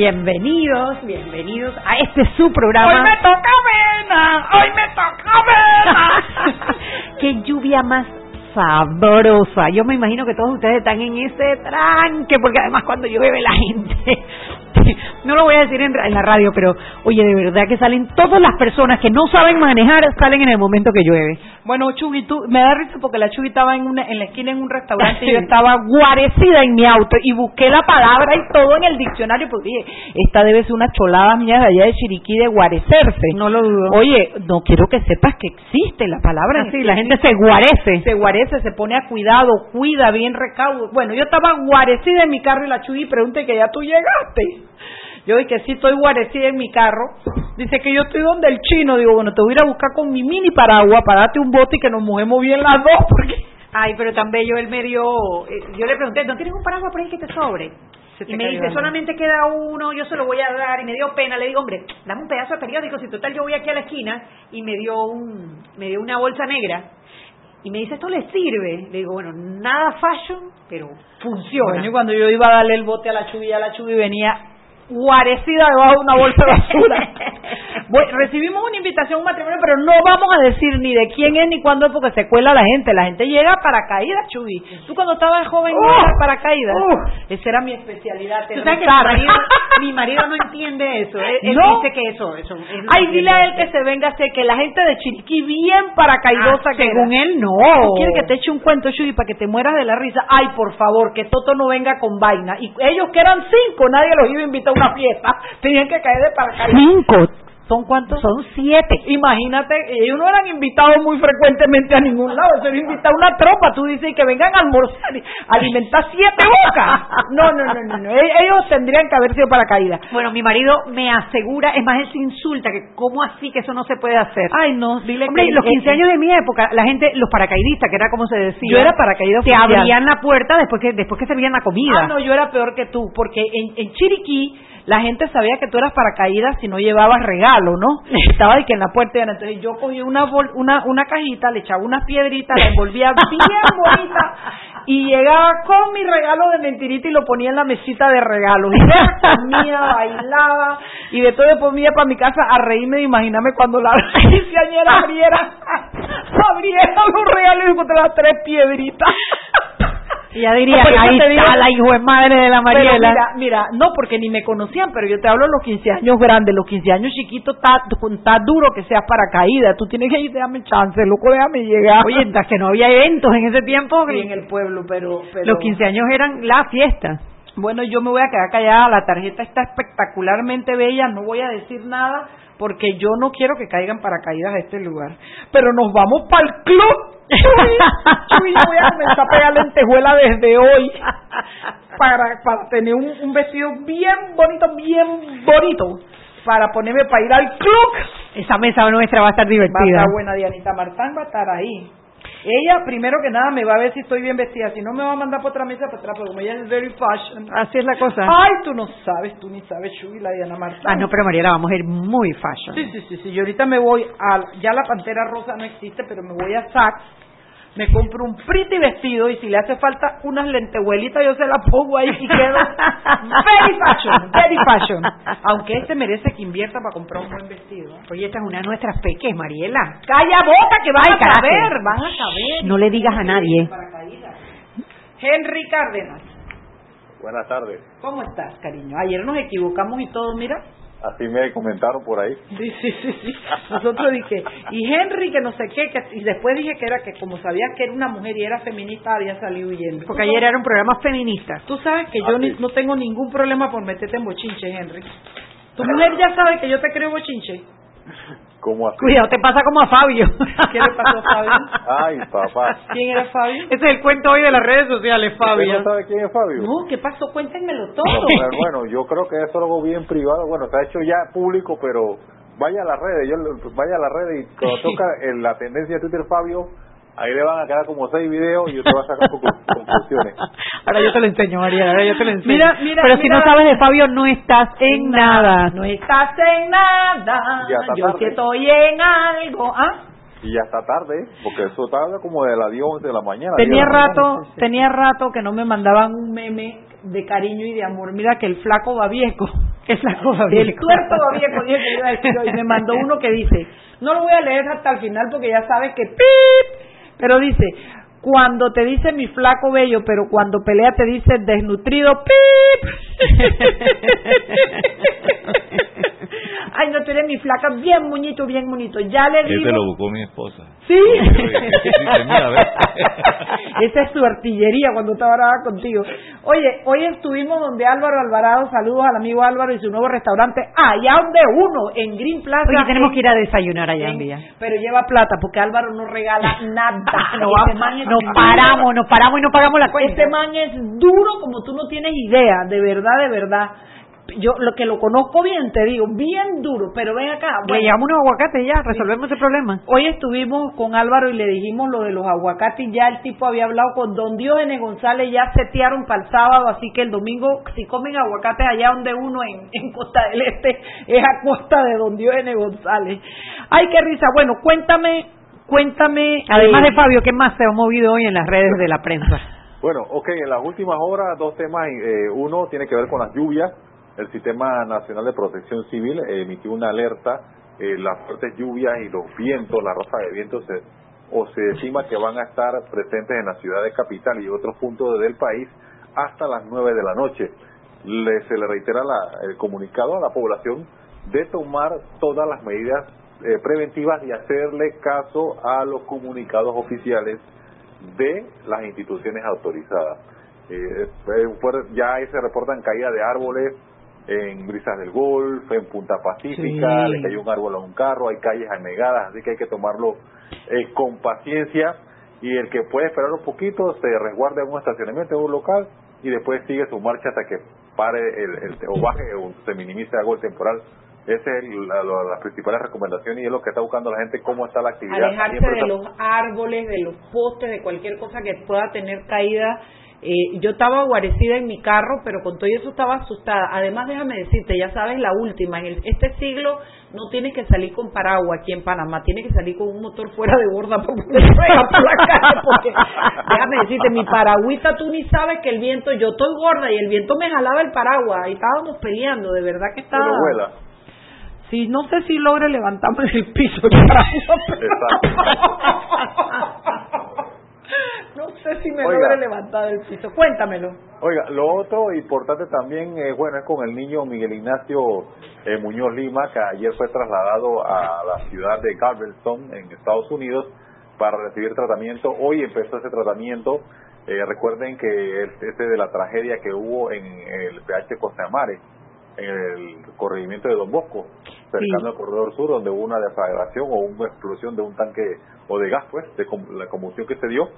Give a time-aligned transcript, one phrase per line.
[0.00, 2.94] Bienvenidos, bienvenidos a este su programa.
[2.94, 6.76] Hoy me toca vena, hoy me toca vena.
[7.20, 8.06] Qué lluvia más
[8.54, 9.68] sabrosa.
[9.68, 13.52] Yo me imagino que todos ustedes están en ese tranque, porque además cuando llueve la
[13.52, 14.24] gente,
[15.40, 16.74] lo voy a decir en, en la radio, pero
[17.04, 20.58] oye, de verdad que salen todas las personas que no saben manejar, salen en el
[20.58, 21.38] momento que llueve.
[21.64, 24.50] Bueno, Chubi, tú, me da risa porque la Chubi estaba en, una, en la esquina
[24.50, 28.52] en un restaurante y yo estaba guarecida en mi auto y busqué la palabra y
[28.52, 31.94] todo en el diccionario, porque dije, esta debe ser una cholada mía de allá de
[31.94, 33.26] Chiriquí de guarecerse.
[33.34, 33.90] No lo dudo.
[33.92, 36.70] Oye, no quiero que sepas que existe la palabra.
[36.70, 38.02] Sí, la gente se guarece.
[38.04, 40.90] Se guarece, se pone a cuidado, cuida, bien recaudo.
[40.92, 44.69] Bueno, yo estaba guarecida en mi carro y la Chubi pregunta que ya tú llegaste.
[45.26, 47.16] Yo dije que sí estoy guarecida en mi carro.
[47.56, 48.96] Dice que yo estoy donde el chino.
[48.96, 51.50] Digo, bueno, te voy a ir a buscar con mi mini paraguas para darte un
[51.50, 53.34] bote y que nos mojemos bien las dos porque...
[53.72, 55.02] Ay, pero tan bello él me dio.
[55.46, 57.70] eh, Yo le pregunté, ¿no tienes un paraguas por ahí que te sobre?
[58.26, 60.80] Y me dice, solamente queda uno, yo se lo voy a dar.
[60.80, 61.38] Y me dio pena.
[61.38, 62.98] Le digo, hombre, dame un pedazo de periódico.
[62.98, 64.22] Si total yo voy aquí a la esquina.
[64.50, 66.82] Y me dio un, me dio una bolsa negra.
[67.62, 68.88] Y me dice, ¿esto le sirve?
[68.90, 70.88] Le digo, bueno, nada fashion, pero
[71.22, 71.72] funciona.
[71.72, 73.94] Bueno, y cuando yo iba a darle el bote a la chubi, a la chubi
[73.94, 74.36] venía
[74.90, 77.12] guarecida debajo de una bolsa de basura.
[77.92, 81.48] Recibimos una invitación a un matrimonio, pero no vamos a decir ni de quién es
[81.48, 82.92] ni cuándo es porque se cuela la gente.
[82.94, 84.62] La gente llega para caídas, Chubi.
[84.86, 86.74] Tú cuando estabas joven Uh, llegas para caídas.
[86.76, 87.32] uh.
[87.34, 88.46] Esa era mi especialidad.
[88.48, 89.32] Tú sabes que mi marido,
[89.80, 91.18] mi marido no entiende eso.
[91.18, 91.76] Él, él ¿No?
[91.76, 92.54] dice que eso, eso.
[92.54, 94.96] él no Ay, dile a él que se venga a hacer que la gente de
[94.98, 97.22] Chiriquí bien paracaídosa Ah, que según era.
[97.24, 97.50] él, no.
[97.86, 100.24] ¿Tú quieres que te eche un cuento, Chuy, para que te mueras de la risa?
[100.28, 102.56] Ay, por favor, que Toto no venga con vaina.
[102.60, 105.34] Y ellos que eran cinco, nadie los iba a invitar a una fiesta.
[105.60, 106.70] Tenían que caer de paracaídas.
[106.80, 107.16] Cinco.
[107.70, 108.20] ¿Son cuántos?
[108.20, 108.96] Son siete.
[109.06, 113.36] Imagínate, ellos no eran invitados muy frecuentemente a ningún lado, eso era invitar a una
[113.36, 117.00] tropa, tú dices que vengan a almorzar, y alimentar siete bocas.
[117.30, 120.00] No, no, no, no, no, e- ellos tendrían que haber sido paracaídas.
[120.10, 123.72] Bueno, mi marido me asegura, es más, él se insulta, que cómo así que eso
[123.72, 124.50] no se puede hacer.
[124.58, 127.88] Ay, no, dile Hombre, que los 15 años de mi época, la gente, los paracaidistas,
[127.88, 128.68] que era como se decía.
[128.68, 132.00] Yo era paracaídas Te abrían la puerta después que después que servían la comida.
[132.02, 135.68] Ah, no, yo era peor que tú, porque en, en Chiriquí la gente sabía que
[135.68, 138.02] tú eras paracaídas si no llevabas regalo, ¿no?
[138.30, 141.60] Estaba de que en la puerta, entonces yo cogía una, bol- una, una cajita, le
[141.60, 143.40] echaba unas piedritas, la envolvía bien
[143.76, 144.34] bonita
[144.86, 148.72] y llegaba con mi regalo de mentirita y lo ponía en la mesita de regalos.
[148.74, 150.78] Y yo comía, bailaba
[151.12, 153.92] y de todo después me iba para mi casa a reírme de imaginarme cuando la
[154.20, 155.50] quinceañera abriera,
[156.54, 159.08] abriera los regalos y encontré las tres piedritas.
[160.32, 163.08] Y ya diría, eso ahí digo- está la hijo de madre de la Pero Mariela.
[163.10, 166.18] mira, mira, no porque ni me conocían, pero yo te hablo de los 15 años
[166.18, 170.62] grandes, los 15 años chiquitos, está, duro que seas paracaídas, tú tienes que ir, déjame
[170.62, 172.04] chance, loco, déjame llegar.
[172.06, 174.06] Oye, que no había eventos en ese tiempo.
[174.08, 175.46] Sí, en el pueblo, pero, pero...
[175.46, 177.18] Los 15 años eran la fiesta.
[177.56, 181.48] Bueno, yo me voy a quedar callada, la tarjeta está espectacularmente bella, no voy a
[181.48, 182.28] decir nada
[182.60, 185.16] porque yo no quiero que caigan paracaídas a este lugar.
[185.50, 187.16] Pero nos vamos para el club.
[187.30, 187.48] Yo
[188.68, 190.92] voy a comenzar a pegar lentejuela desde hoy
[191.96, 196.00] para, para tener un, un vestido bien bonito, bien bonito
[196.44, 197.88] para ponerme para ir al club.
[198.34, 199.96] Esa mesa nuestra va a estar Va a divertida.
[199.98, 201.90] estar buena, Dianita Martán va a estar ahí.
[202.44, 204.70] Ella, primero que nada, me va a ver si estoy bien vestida.
[204.70, 206.68] Si no, me va a mandar por otra mesa para atrás, porque como ella es
[206.68, 207.46] very fashion.
[207.54, 208.22] Así es la cosa.
[208.26, 210.82] Ay, tú no sabes, tú ni sabes, Chuy, la Diana Martán.
[210.86, 212.74] Ah, no, pero Mariela, vamos a ir muy fashion.
[212.74, 213.32] Sí, sí, sí, sí.
[213.32, 214.40] Yo ahorita me voy a...
[214.60, 217.02] Ya la Pantera Rosa no existe, pero me voy a Saks.
[217.76, 221.58] Me compro un pretty vestido y si le hace falta unas lentejuelitas yo se las
[221.70, 225.02] pongo ahí y quedo very fashion, very fashion.
[225.44, 227.96] Aunque este merece que invierta para comprar un buen vestido.
[228.10, 230.00] Oye, esta es una de nuestras peques, Mariela.
[230.04, 232.64] Calla boca que van Ay, a saber, van a saber.
[232.64, 233.68] No le digas a nadie.
[235.20, 236.22] Henry Cárdenas,
[237.22, 237.80] Buenas tardes.
[238.00, 238.96] ¿cómo estás, cariño?
[238.98, 240.56] Ayer nos equivocamos y todo, mira.
[241.02, 242.34] Así me comentaron por ahí.
[242.58, 243.34] Sí, sí, sí, sí.
[243.70, 247.14] Nosotros dije, y Henry que no sé qué, que, y después dije que era que
[247.18, 250.04] como sabía que era una mujer y era feminista, había salido huyendo.
[250.06, 251.62] Porque ayer era un programa feminista.
[251.66, 255.02] Tú sabes que yo Ah, ni- no tengo ningún problema por meterte en bochinche, Henry.
[255.76, 257.62] Tu mujer ya sabe que yo te creo bochinche.
[258.60, 258.98] ¿Cómo así?
[258.98, 260.26] Cuidado, te pasa como a Fabio.
[260.70, 261.52] ¿Qué le pasó a Fabio?
[261.88, 262.76] Ay, papá.
[262.92, 263.64] ¿Quién era Fabio?
[263.70, 265.78] Ese es el cuento hoy de las redes sociales, ¿Usted Fabio.
[265.78, 266.62] no sabe quién es Fabio?
[266.62, 267.32] No, ¿qué pasó?
[267.32, 268.04] Cuéntenmelo todo.
[268.04, 270.46] No, pero bueno, yo creo que eso es algo bien privado.
[270.46, 272.18] Bueno, se ha hecho ya público, pero
[272.58, 273.36] vaya a las redes, yo,
[273.74, 276.68] vaya a las redes y cuando toca en la tendencia de Twitter Fabio,
[277.16, 280.34] ahí le van a quedar como seis videos y usted va a sacar conclu- conclusiones.
[280.86, 282.52] Ahora yo te lo enseño, María, ahora yo te lo enseño.
[282.54, 285.70] Mira, mira, Pero si no sabes de Fabio, no estás en nada.
[285.70, 287.66] No estás en nada.
[287.68, 288.18] Ya está Yo tarde.
[288.18, 289.72] sí estoy en algo.
[289.76, 290.04] ¿Ah?
[290.42, 293.52] Y ya está tarde, porque eso tarda como de las 10 11 de la mañana.
[293.58, 294.54] Tenía 10 de la rato, mañana.
[294.56, 298.12] tenía rato que no me mandaban un meme de cariño y de amor.
[298.14, 299.44] Mira que el flaco Babieco,
[299.86, 300.80] El flaco el Babieco.
[300.80, 303.66] tuerto Babieco, dije que iba a decir hoy, me mandó uno que dice,
[304.00, 306.89] no lo voy a leer hasta el final porque ya sabes que pip,
[307.20, 307.64] pero dice,
[308.20, 312.90] cuando te dice mi flaco bello, pero cuando pelea te dice desnutrido, pip.
[316.74, 319.00] Ay, no, tú eres mi flaca, bien muñito, bien bonito.
[319.00, 319.62] Ya le digo.
[319.62, 320.64] Ese lo buscó mi esposa.
[320.86, 320.98] Sí.
[323.80, 326.02] Esa es su artillería cuando estaba brava contigo.
[326.44, 331.22] Oye, hoy estuvimos donde Álvaro Alvarado, saludos al amigo Álvaro y su nuevo restaurante, allá
[331.22, 332.64] donde uno, en Green Plaza.
[332.68, 334.38] Oye, tenemos en- que ir a desayunar allá en en- Villa.
[334.58, 337.02] Pero lleva plata, porque Álvaro no regala nada.
[337.38, 338.32] No, Este man es nos duro.
[338.34, 340.10] paramos, nos paramos y no pagamos la cuenta.
[340.12, 343.70] Este man es duro como tú no tienes idea, de verdad, de verdad.
[344.38, 347.48] Yo lo que lo conozco bien, te digo, bien duro, pero ven acá.
[347.66, 349.80] Le bueno, llevamos unos aguacates y ya, resolvemos ese problema.
[349.86, 353.46] Hoy estuvimos con Álvaro y le dijimos lo de los aguacates y ya el tipo
[353.46, 357.62] había hablado con don Diógenes González, ya setearon para el sábado, así que el domingo
[357.74, 361.96] si comen aguacates allá donde uno en, en Costa del Este es a costa de
[361.96, 363.20] don Diógenes González.
[363.70, 364.26] Ay, qué risa.
[364.34, 365.26] Bueno, cuéntame,
[365.66, 366.44] cuéntame.
[366.48, 369.02] Además eh, de Fabio, ¿qué más se ha movido hoy en las redes de la
[369.02, 369.38] prensa?
[369.80, 371.86] Bueno, ok, en las últimas horas dos temas.
[371.88, 373.70] eh, uno tiene que ver con las lluvias.
[374.20, 377.40] El Sistema Nacional de Protección Civil eh, emitió una alerta.
[377.78, 380.82] eh, las fuertes lluvias y los vientos, la raza de vientos, se,
[381.32, 384.76] o se estima que van a estar presentes en la ciudad de capital y otros
[384.76, 385.66] puntos del país
[386.14, 387.50] hasta las 9 de la noche.
[388.04, 390.86] Le- se le reitera la- el comunicado a la población
[391.32, 393.06] de tomar todas las medidas
[393.42, 397.40] eh, preventivas y hacerle caso a los comunicados oficiales
[398.18, 400.18] de las instituciones autorizadas.
[400.68, 401.46] Eh, eh,
[401.94, 403.74] ya ahí se reportan caídas de árboles
[404.28, 407.12] en Brisas del Golf, en Punta Pacífica, Sí.
[407.12, 410.16] le cayó un árbol a un carro, hay calles anegadas, así que hay que tomarlo
[410.70, 411.96] eh, con paciencia
[412.42, 415.88] y el que puede esperar un poquito se resguarda en un estacionamiento, en un local
[416.22, 417.56] y después sigue su marcha hasta que
[417.96, 420.80] pare el, el- o baje o se minimice algo el temporal.
[421.26, 424.40] Esa es la- la- las principales recomendaciones y es lo que está buscando la gente,
[424.42, 425.22] cómo está la actividad.
[425.24, 429.80] alejarse de está- los árboles, de los postes, de cualquier cosa que pueda tener caída.
[430.22, 433.70] Eh, yo estaba guarecida en mi carro, pero con todo eso estaba asustada.
[433.72, 436.78] Además, déjame decirte, ya sabes, la última, en el- este siglo
[437.14, 440.28] no tienes que salir con paraguas aquí en Panamá, tienes que salir con un motor
[440.36, 442.92] fuera de borda para poder pegar por la calle, porque
[443.48, 447.08] déjame decirte, mi paragüita tú ni sabes que el viento, yo estoy gorda y el
[447.08, 450.26] viento me jalaba el paraguas y estábamos peleando, de verdad que estaba...
[451.70, 453.96] Sí, no sé si logre levantarme del piso pero-
[458.36, 459.18] No sé si me Oiga.
[459.18, 460.30] logre levantar del piso.
[460.34, 460.92] Cuéntamelo.
[461.20, 465.00] Oiga, lo otro importante también, eh, bueno, es con el niño Miguel Ignacio
[465.66, 470.66] eh, Muñoz Lima, que ayer fue trasladado a la ciudad de Galveston, en Estados Unidos,
[471.18, 472.30] para recibir tratamiento.
[472.38, 473.80] Hoy empezó ese tratamiento.
[474.26, 478.50] Eh, recuerden que es- ese de la tragedia que hubo en el PH Costa de
[478.50, 478.78] Mare,
[479.36, 481.26] en el corregimiento de Don Bosco,
[481.70, 482.06] cercano Sí.
[482.06, 485.22] al corredor sur, donde hubo una deflagración o una explosión de un tanque
[485.68, 487.68] o de gas, pues, de com- la combustión que se dio.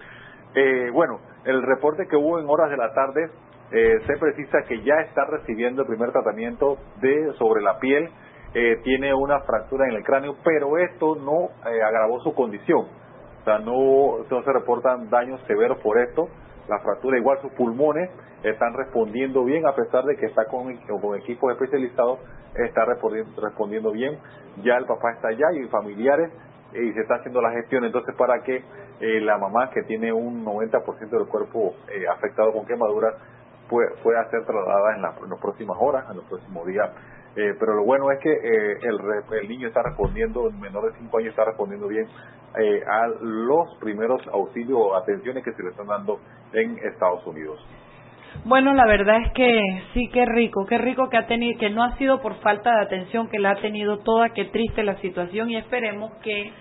[0.55, 3.31] Eh, bueno, el reporte que hubo en horas de la tarde
[3.75, 8.11] eh, se precisa que ya está recibiendo el primer tratamiento de sobre la piel,
[8.53, 12.81] eh, tiene una fractura en el cráneo, pero esto no eh, agravó su condición.
[13.41, 16.29] O sea, no, no se reportan daños severos por esto.
[16.69, 18.11] La fractura, igual sus pulmones,
[18.43, 22.21] están respondiendo bien, a pesar de que está con, con equipos especializados,
[22.55, 24.19] está respondiendo, respondiendo bien.
[24.65, 26.31] Ya el papá está allá y familiares,
[26.73, 28.57] y se está haciendo la gestión entonces para que
[29.01, 33.15] eh, la mamá, que tiene un 90% del cuerpo eh, afectado con quemaduras,
[33.69, 36.91] pueda ser trasladada en, la- en las próximas horas, en los próximos días.
[37.35, 40.99] Eh, pero lo bueno es que eh, el, el niño está respondiendo, el menor de
[40.99, 42.07] 5 años está respondiendo bien
[42.59, 46.21] eh, a los primeros auxilios o atenciones que se le están dando
[46.53, 47.59] en Estados Unidos.
[48.45, 49.61] Bueno, la verdad es que
[49.95, 52.83] sí, qué rico, qué rico que ha tenido, que no ha sido por falta de
[52.83, 56.53] atención que la ha tenido toda, qué triste la situación y esperemos que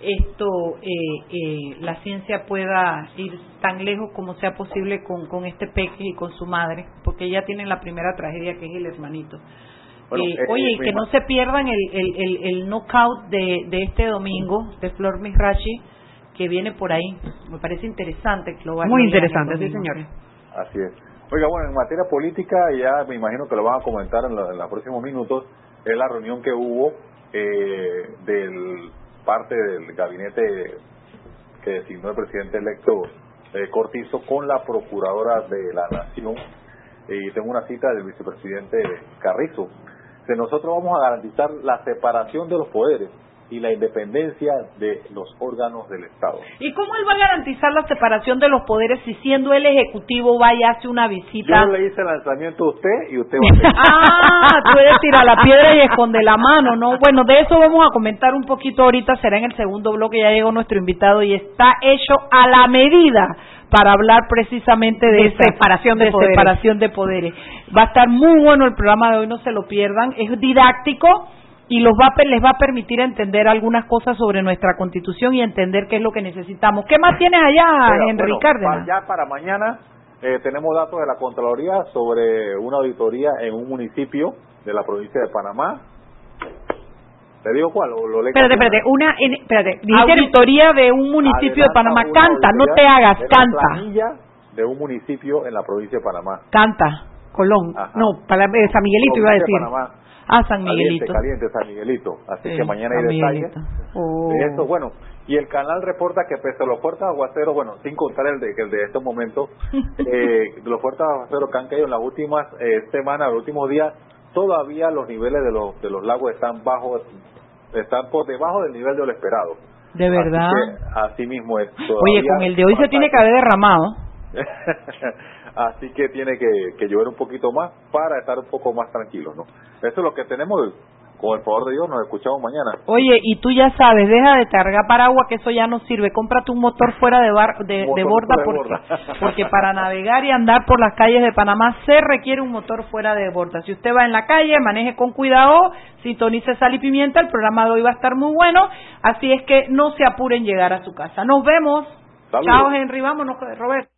[0.00, 5.66] esto, eh, eh, la ciencia pueda ir tan lejos como sea posible con, con este
[5.68, 9.38] peque y con su madre, porque ella tiene la primera tragedia que es el hermanito.
[10.10, 13.26] Bueno, Eh, eh, oye, eh, y que no se pierdan el, el, el, el knockout
[13.28, 15.80] de, de este domingo de Flor Mirachi
[16.36, 17.18] que viene por ahí.
[17.50, 20.06] Me parece interesante que lo Muy a interesante, sí, señores.
[20.56, 20.92] Así es.
[21.30, 24.50] Oiga, bueno, en materia política, ya me imagino que lo van a comentar en, la-
[24.52, 25.44] en los próximos minutos,
[25.84, 26.92] es la reunión que hubo
[27.32, 28.90] eh, del
[29.26, 30.40] parte del gabinete
[31.62, 32.92] que designó el presidente electo
[33.52, 36.34] eh, Cortizo con la procuradora de la Nación.
[37.08, 38.78] Y tengo una cita del vicepresidente
[39.18, 39.68] Carrizo.
[40.28, 43.08] Que nosotros vamos a garantizar la separación de los poderes
[43.50, 46.38] y la independencia de los órganos del Estado.
[46.60, 50.38] ¿Y cómo él va a garantizar la separación de los poderes si siendo el ejecutivo
[50.38, 51.62] va y hace una visita?
[51.64, 53.72] Yo le hice el lanzamiento a usted y usted va a hacer.
[54.50, 56.98] Ah, tú eres tirar la piedra y esconde la mano, ¿no?
[56.98, 60.30] Bueno, de eso vamos a comentar un poquito ahorita, será en el segundo bloque, ya
[60.30, 63.26] llegó nuestro invitado y está hecho a la medida
[63.70, 66.34] para hablar precisamente de, De esa- separación de poderes.
[66.34, 67.34] separación de poderes.
[67.76, 71.28] Va a estar muy bueno el programa de hoy, no se lo pierdan, es didáctico
[71.68, 75.86] y los va les va a permitir entender algunas cosas sobre nuestra constitución y entender
[75.88, 76.84] qué es lo que necesitamos.
[76.86, 78.86] ¿Qué más tienes allá, Bueno, Henry bueno, Cárdenas?
[78.86, 79.78] Ya para mañana
[80.22, 84.34] eh, tenemos datos de la Contraloría sobre una auditoría en un municipio
[84.64, 85.80] de la provincia de Panamá.
[87.42, 87.92] ¿Te digo cuál?
[87.92, 88.26] ¿O lo?
[88.26, 92.02] Espérate, espérate, una, en- espérate, Auditoría de un municipio de Panamá.
[92.12, 94.16] Canta, no te hagas, de canta.
[94.54, 96.40] de un municipio en la provincia de Panamá.
[96.50, 97.04] Canta,
[97.38, 97.92] Colón, Ajá.
[97.94, 99.54] no, para eh, San Miguelito iba a decir.
[99.60, 99.90] Panamá.
[100.30, 101.12] Ah, San Miguelito.
[101.12, 102.16] caliente, San Miguelito.
[102.28, 103.52] Así Sí, que mañana hay detalles.
[103.94, 104.28] Oh.
[104.30, 104.66] de eso.
[104.66, 104.90] Bueno,
[105.26, 108.52] y el canal reporta que pese a los fuertes aguaceros, bueno, sin contar el de,
[108.56, 109.48] el de estos momentos,
[109.98, 113.94] eh, los fuertes aguaceros que han caído en las últimas eh, semanas, los últimos días,
[114.34, 117.02] todavía los niveles de los, de los lagos están bajos,
[117.72, 119.54] están por debajo del nivel de lo esperado.
[119.94, 120.50] De verdad.
[120.50, 121.70] Así, que, así mismo es.
[121.70, 123.96] Oye, con el de hoy se tiene que haber derramado.
[125.54, 129.36] Así que tiene que, que llover un poquito más para estar un poco más tranquilos,
[129.36, 129.44] ¿no?
[129.78, 130.72] Eso es lo que tenemos.
[131.20, 132.78] Con el favor de Dios, nos escuchamos mañana.
[132.86, 136.12] Oye, y tú ya sabes, deja de cargar paraguas que eso ya no sirve.
[136.12, 138.80] Cómprate un motor fuera de, bar, de, de borda porque, borda.
[139.20, 143.16] porque para navegar y andar por las calles de Panamá se requiere un motor fuera
[143.16, 143.62] de borda.
[143.62, 145.72] Si usted va en la calle, maneje con cuidado,
[146.04, 147.18] sintonice sal y pimienta.
[147.18, 148.68] El programa de hoy va a estar muy bueno,
[149.02, 151.24] así es que no se apuren llegar a su casa.
[151.24, 151.84] Nos vemos.
[152.30, 152.46] Saludos.
[152.46, 153.00] Chao, Henry.
[153.00, 153.97] Vámonos, Roberto.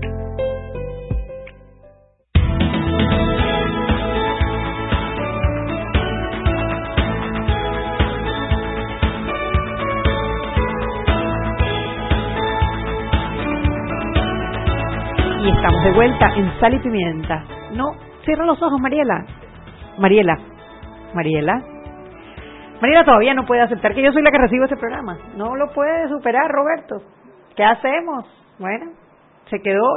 [15.93, 17.43] Vuelta en Sal y Pimienta.
[17.73, 17.91] No,
[18.23, 19.25] cierra los ojos, Mariela.
[19.97, 20.37] Mariela.
[21.13, 21.61] Mariela.
[22.81, 25.17] Mariela todavía no puede aceptar que yo soy la que recibo este programa.
[25.35, 27.01] No lo puede superar, Roberto.
[27.55, 28.25] ¿Qué hacemos?
[28.57, 28.91] Bueno,
[29.49, 29.81] se quedó.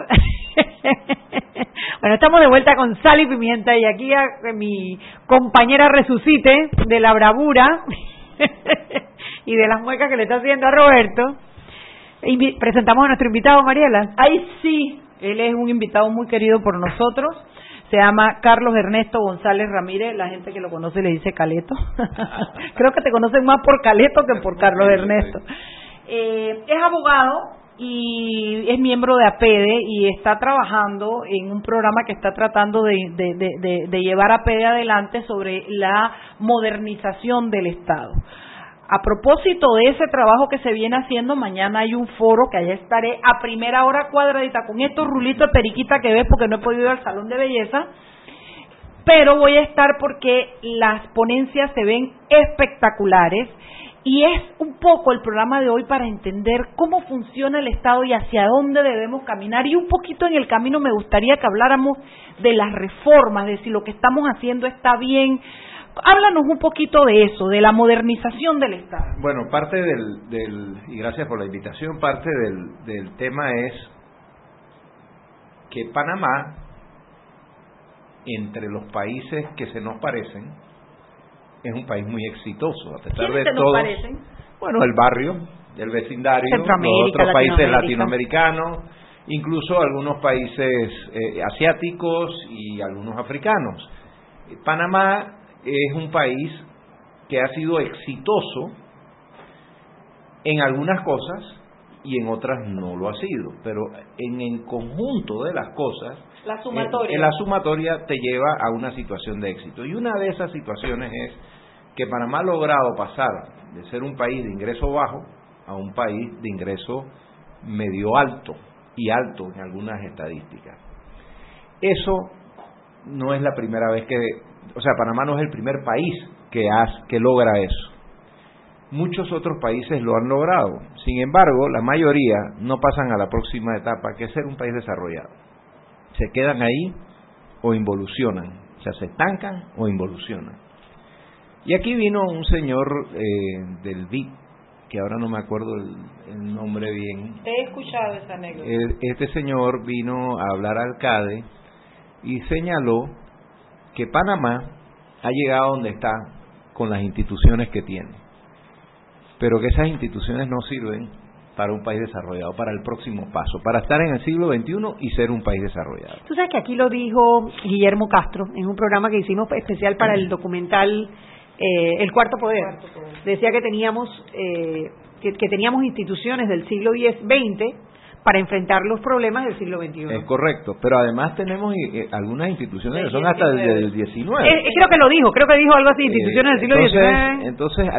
[2.00, 4.24] bueno, estamos de vuelta con Sal y Pimienta y aquí a,
[4.54, 7.80] mi compañera resucite de la bravura
[9.46, 11.36] y de las muecas que le está haciendo a Roberto.
[12.58, 14.14] Presentamos a nuestro invitado, Mariela.
[14.16, 17.36] Ay, sí, él es un invitado muy querido por nosotros.
[17.90, 20.16] Se llama Carlos Ernesto González Ramírez.
[20.16, 21.74] La gente que lo conoce le dice Caleto.
[22.74, 25.38] Creo que te conocen más por Caleto que por Carlos Ernesto.
[26.08, 27.40] Eh, es abogado
[27.78, 32.96] y es miembro de APEDE y está trabajando en un programa que está tratando de,
[33.16, 38.12] de, de, de- de llevar APEDE adelante sobre la modernización del Estado.
[38.86, 42.74] A propósito de ese trabajo que se viene haciendo, mañana hay un foro que allá
[42.74, 46.60] estaré a primera hora cuadradita con estos rulitos de periquita que ves porque no he
[46.60, 47.86] podido ir al salón de belleza,
[49.04, 53.48] pero voy a estar porque las ponencias se ven espectaculares
[54.06, 58.12] y es un poco el programa de hoy para entender cómo funciona el Estado y
[58.12, 61.96] hacia dónde debemos caminar y un poquito en el camino me gustaría que habláramos
[62.42, 65.40] de las reformas, de si lo que estamos haciendo está bien.
[66.02, 69.14] Háblanos un poquito de eso, de la modernización del Estado.
[69.20, 73.74] Bueno, parte del, del y gracias por la invitación, parte del, del tema es
[75.70, 76.56] que Panamá,
[78.26, 80.52] entre los países que se nos parecen,
[81.62, 84.18] es un país muy exitoso, a pesar ¿Quiénes de se nos parecen?
[84.60, 88.78] Bueno, el barrio, el vecindario, los otros países latinoamericanos,
[89.26, 93.90] incluso algunos países eh, asiáticos y algunos africanos.
[94.64, 96.52] Panamá es un país
[97.28, 98.70] que ha sido exitoso
[100.44, 101.60] en algunas cosas
[102.04, 103.80] y en otras no lo ha sido, pero
[104.18, 107.14] en el conjunto de las cosas, La en, sumatoria.
[107.14, 109.86] en la sumatoria te lleva a una situación de éxito.
[109.86, 111.32] Y una de esas situaciones es
[111.96, 113.30] que Panamá ha logrado pasar
[113.74, 115.24] de ser un país de ingreso bajo
[115.66, 117.04] a un país de ingreso
[117.62, 118.52] medio alto
[118.96, 120.78] y alto en algunas estadísticas.
[121.80, 122.30] Eso
[123.06, 124.16] no es la primera vez que,
[124.74, 126.14] o sea, Panamá no es el primer país
[126.50, 127.90] que, has- que logra eso.
[128.90, 130.78] Muchos otros países lo han logrado.
[131.04, 134.72] Sin embargo, la mayoría no pasan a la próxima etapa, que es ser un país
[134.74, 135.30] desarrollado.
[136.16, 136.94] Se quedan ahí
[137.62, 138.60] o involucionan.
[138.78, 140.56] O sea, se estancan o involucionan.
[141.64, 144.28] Y aquí vino un señor eh, del BIP,
[144.90, 145.96] que ahora no me acuerdo el,
[146.34, 148.68] el nombre bien, He escuchado esa anécdota.
[148.68, 151.42] el- este señor vino a hablar al CADE
[152.22, 153.06] y señaló
[153.94, 154.62] que Panamá
[155.22, 156.10] ha llegado donde está
[156.72, 158.10] con las instituciones que tiene,
[159.38, 161.08] pero que esas instituciones no sirven
[161.56, 165.10] para un país desarrollado, para el próximo paso, para estar en el siglo XXI y
[165.10, 166.18] ser un país desarrollado.
[166.26, 170.14] Tú sabes que aquí lo dijo Guillermo Castro en un programa que hicimos especial para
[170.14, 171.08] el documental
[171.58, 172.64] eh, El Cuarto Poder.
[173.24, 177.93] Decía que teníamos eh, que, que teníamos instituciones del siglo XX
[178.24, 180.04] para enfrentar los problemas del siglo XXI.
[180.10, 184.16] Es correcto, pero además tenemos eh, algunas instituciones que son hasta del, del XIX.
[184.16, 187.00] Eh, eh, creo que lo dijo, creo que dijo algo así, instituciones del siglo entonces,
[187.00, 187.90] XIX entonces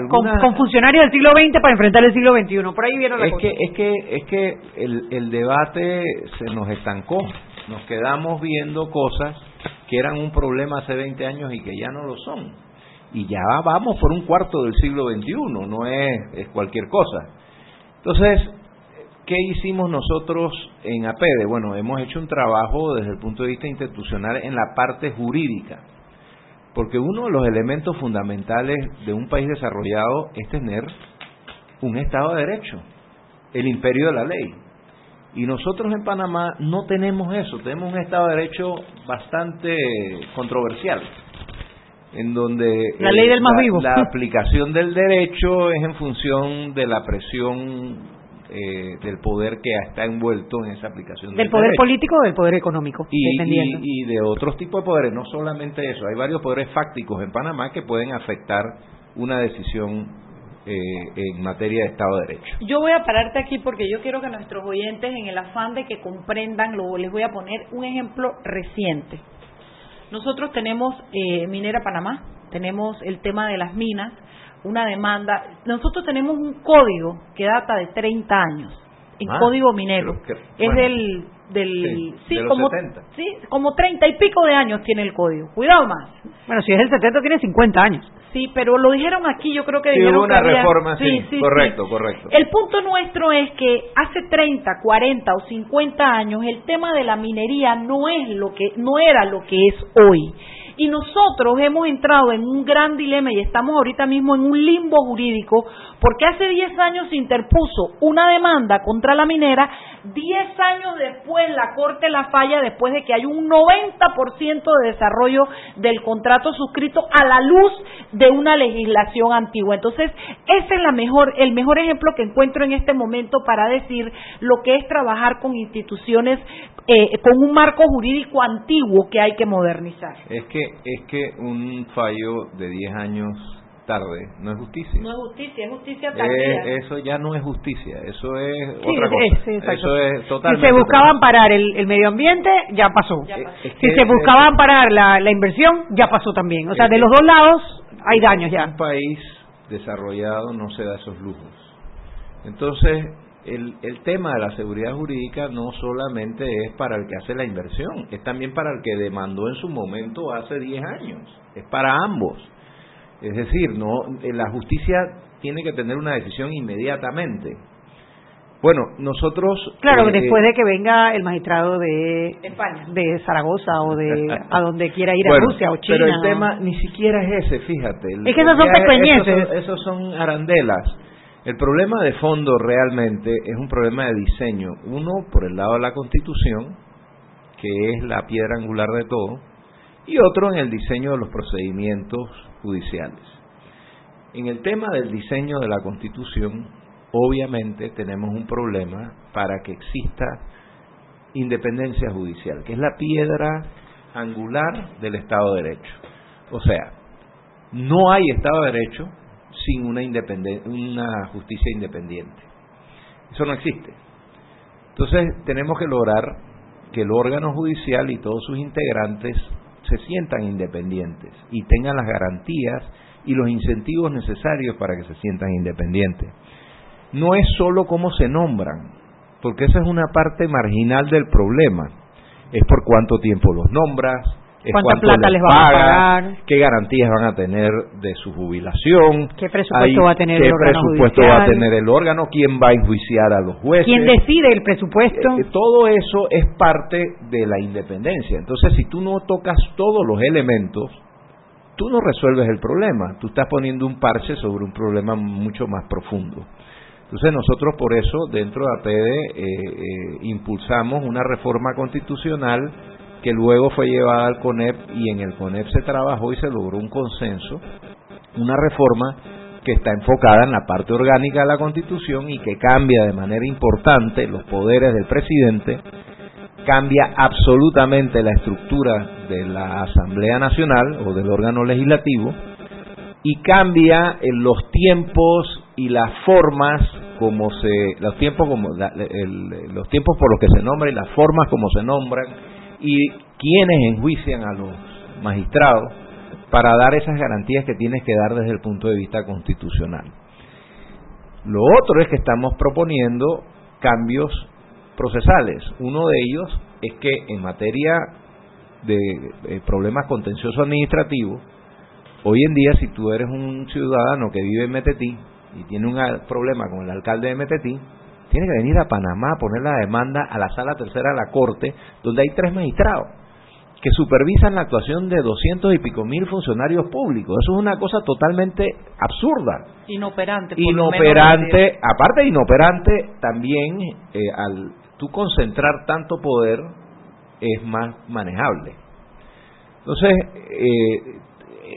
[0.42, 2.74] con, funcionarios del siglo XX para enfrentar el siglo XXI.
[2.76, 3.42] Por ahí vieron la es cosa.
[3.42, 6.04] que es que es que el, el debate
[6.40, 7.20] se nos estancó
[7.68, 9.36] nos quedamos viendo cosas
[9.88, 12.54] que eran un problema hace 20 años y que ya no lo son.
[13.14, 15.34] Y ya vamos por un cuarto del siglo XXI,
[15.68, 17.30] no es, es cualquier cosa.
[17.98, 18.50] Entonces,
[19.26, 21.46] ¿qué hicimos nosotros en APEDE?
[21.48, 25.80] Bueno, hemos hecho un trabajo desde el punto de vista institucional en la parte jurídica,
[26.74, 30.84] porque uno de los elementos fundamentales de un país desarrollado es tener
[31.82, 32.82] un Estado de Derecho,
[33.54, 34.54] el imperio de la ley.
[35.36, 39.76] Y nosotros en Panamá no tenemos eso, tenemos un Estado de Derecho bastante
[40.36, 41.02] controversial,
[42.14, 43.82] en donde La ley del más la- vivo.
[43.82, 48.15] la aplicación del derecho es en función de la presión
[48.50, 51.82] eh, del poder que está envuelto en esa aplicación Del del poder derecho.
[51.82, 53.80] político o del poder económico, Y, dependiendo.
[53.82, 57.32] y- y de otros tipos de poderes, no solamente eso, hay varios poderes fácticos en
[57.32, 58.64] Panamá que pueden afectar
[59.16, 60.24] una decisión
[60.68, 60.76] eh,
[61.16, 62.58] en materia de Estado de Derecho.
[62.62, 65.86] Yo voy a pararte aquí porque yo quiero que nuestros oyentes, en el afán de
[65.86, 69.20] que comprendan, lo, les voy a poner un ejemplo reciente.
[70.12, 74.12] Nosotros tenemos eh, Minera Panamá, tenemos el tema de las minas,
[74.66, 75.44] una demanda.
[75.66, 78.74] Nosotros tenemos un código que data de 30 años,
[79.20, 80.22] en Ah, código minero.
[80.26, 80.82] que- es bueno.
[80.82, 81.24] del,
[81.54, 83.02] del Sí, sí, de los como, 70.
[83.16, 85.48] sí, como 30 y pico de años tiene el código.
[85.56, 86.10] Cuidado más.
[86.48, 88.12] Bueno, si es el 70 tiene 50 años.
[88.34, 90.98] Sí, pero lo dijeron aquí, yo creo que Sí, dijeron hubo una que había- reforma,
[90.98, 92.28] sí, correcto, correcto.
[92.32, 97.16] El punto nuestro es que hace 30, 40 o 50 años el tema de la
[97.16, 100.34] minería no es lo que no era lo que es hoy.
[100.78, 104.98] Y nosotros hemos entrado en un gran dilema y estamos ahorita mismo en un limbo
[105.06, 105.66] jurídico
[106.00, 109.70] porque hace 10 años se interpuso una demanda contra la minera,
[110.04, 115.48] 10 años después la Corte la falla después de que hay un 90% de desarrollo
[115.78, 117.72] del contrato suscrito a la luz
[118.12, 119.76] de una legislación antigua.
[119.76, 120.12] Entonces,
[120.46, 124.12] ese es la mejor, el mejor ejemplo que encuentro en este momento para decir
[124.42, 126.40] lo que es trabajar con instituciones
[126.88, 130.18] eh, con un marco jurídico antiguo que hay que modernizar.
[130.84, 133.38] Es que un fallo de 10 años
[133.86, 135.00] tarde no es justicia.
[135.00, 136.76] No es justicia, es justicia Eh, tardía.
[136.78, 139.52] eso ya no es justicia, eso es Sí, otra cosa.
[139.52, 139.72] exacto.
[139.74, 143.20] eso es Si totalmente se buscaba otra amparar el, el medio ambiente, ya pasó.
[143.28, 143.42] cosa.
[143.64, 146.68] Es Si que- se buscaba amparar la, la inversión, ya pasó también.
[146.70, 147.62] O sea, Es de los dos lados
[148.08, 148.66] hay daños ya.
[148.66, 149.20] Un país
[149.70, 151.76] desarrollado no se da esos lujos.
[152.46, 153.06] Entonces,
[153.46, 157.44] el, el tema de la seguridad jurídica no solamente es para el que hace la
[157.44, 161.22] inversión, es también para el que demandó en su momento hace 10 años,
[161.56, 162.38] es para ambos.
[163.22, 164.98] Es decir, no eh, la justicia
[165.42, 167.56] tiene que tener una decisión inmediatamente.
[168.62, 172.86] Bueno, nosotros Claro, eh, después de que venga el magistrado de España.
[172.90, 175.98] de Zaragoza o de a donde quiera ir a Rusia o China.
[176.00, 178.08] Pero el tema ni siquiera es ese, fíjate.
[178.14, 179.28] El- Es que esas son pequeñeces.
[179.28, 180.98] Esos son, esos son arandelas.
[181.46, 184.72] El problema de fondo realmente es un problema de diseño.
[184.86, 186.76] Uno, por el lado de la Constitución,
[187.62, 189.40] que es la piedra angular de todo,
[190.08, 192.30] y otro en el diseño de los procedimientos
[192.64, 193.22] judiciales.
[194.34, 196.68] En el tema del diseño de la Constitución,
[197.12, 200.26] obviamente tenemos un problema para que exista
[201.36, 203.66] independencia judicial, que es la piedra
[204.16, 205.94] angular del Estado de Derecho.
[206.50, 206.92] O sea,
[207.72, 209.10] no hay Estado de Derecho
[209.66, 210.02] sin una,
[210.66, 212.42] una justicia independiente.
[213.32, 213.94] Eso no existe.
[214.90, 216.24] Entonces tenemos que lograr
[216.92, 219.36] que el órgano judicial y todos sus integrantes
[219.90, 222.84] se sientan independientes y tengan las garantías
[223.26, 226.30] y los incentivos necesarios para que se sientan independientes.
[227.12, 228.92] No es solo cómo se nombran,
[229.42, 231.90] porque esa es una parte marginal del problema.
[232.52, 234.26] Es por cuánto tiempo los nombras,
[234.66, 236.36] es ¿Cuánta plata les van a pagar?
[236.46, 240.54] qué garantías van a tener de su jubilación, ¿Qué presupuesto va a tener qué el
[240.54, 241.40] órgano presupuesto judicial?
[241.40, 243.86] va a tener el órgano, quién va a enjuiciar a los jueces.
[243.86, 245.38] ¿Quién decide el presupuesto?
[245.40, 248.38] Eh, todo eso es parte de la independencia.
[248.38, 250.92] Entonces, si tú no tocas todos los elementos,
[251.76, 253.18] tú no resuelves el problema.
[253.20, 256.46] Tú estás poniendo un parche sobre un problema mucho más profundo.
[257.06, 262.72] Entonces, nosotros por eso, dentro de APD, eh, eh, impulsamos una reforma constitucional
[263.26, 266.78] que luego fue llevada al CONEP y en el CONEP se trabajó y se logró
[266.78, 267.60] un consenso,
[268.38, 269.16] una reforma
[269.64, 273.44] que está enfocada en la parte orgánica de la Constitución y que cambia de manera
[273.48, 275.80] importante los poderes del presidente,
[276.68, 282.32] cambia absolutamente la estructura de la Asamblea Nacional o del órgano legislativo
[283.24, 286.80] y cambia en los tiempos y las formas
[287.18, 291.50] como se los tiempos como los tiempos por los que se nombran y las formas
[291.50, 292.45] como se nombran
[292.86, 294.76] y quienes enjuician a los
[295.22, 295.92] magistrados
[296.52, 300.06] para dar esas garantías que tienes que dar desde el punto de vista constitucional.
[301.46, 303.44] Lo otro es que estamos proponiendo
[303.80, 304.32] cambios
[304.96, 305.64] procesales.
[305.80, 308.00] Uno de ellos es que en materia
[308.84, 311.42] de problemas contenciosos administrativos,
[312.24, 315.18] hoy en día si tú eres un ciudadano que vive en Metetí
[315.60, 315.96] y tiene un
[316.28, 317.80] problema con el alcalde de Metetí,
[318.36, 321.32] tiene que venir a Panamá a poner la demanda a la sala tercera de la
[321.32, 323.08] corte, donde hay tres magistrados
[323.82, 327.34] que supervisan la actuación de doscientos y pico mil funcionarios públicos.
[327.42, 328.68] Eso es una cosa totalmente
[329.00, 329.68] absurda.
[329.88, 330.56] Inoperante.
[330.58, 333.80] Inoperante, aparte de inoperante, también
[334.12, 336.60] eh, al tú concentrar tanto poder
[337.40, 338.76] es más manejable.
[339.80, 340.14] Entonces,
[340.50, 341.20] eh,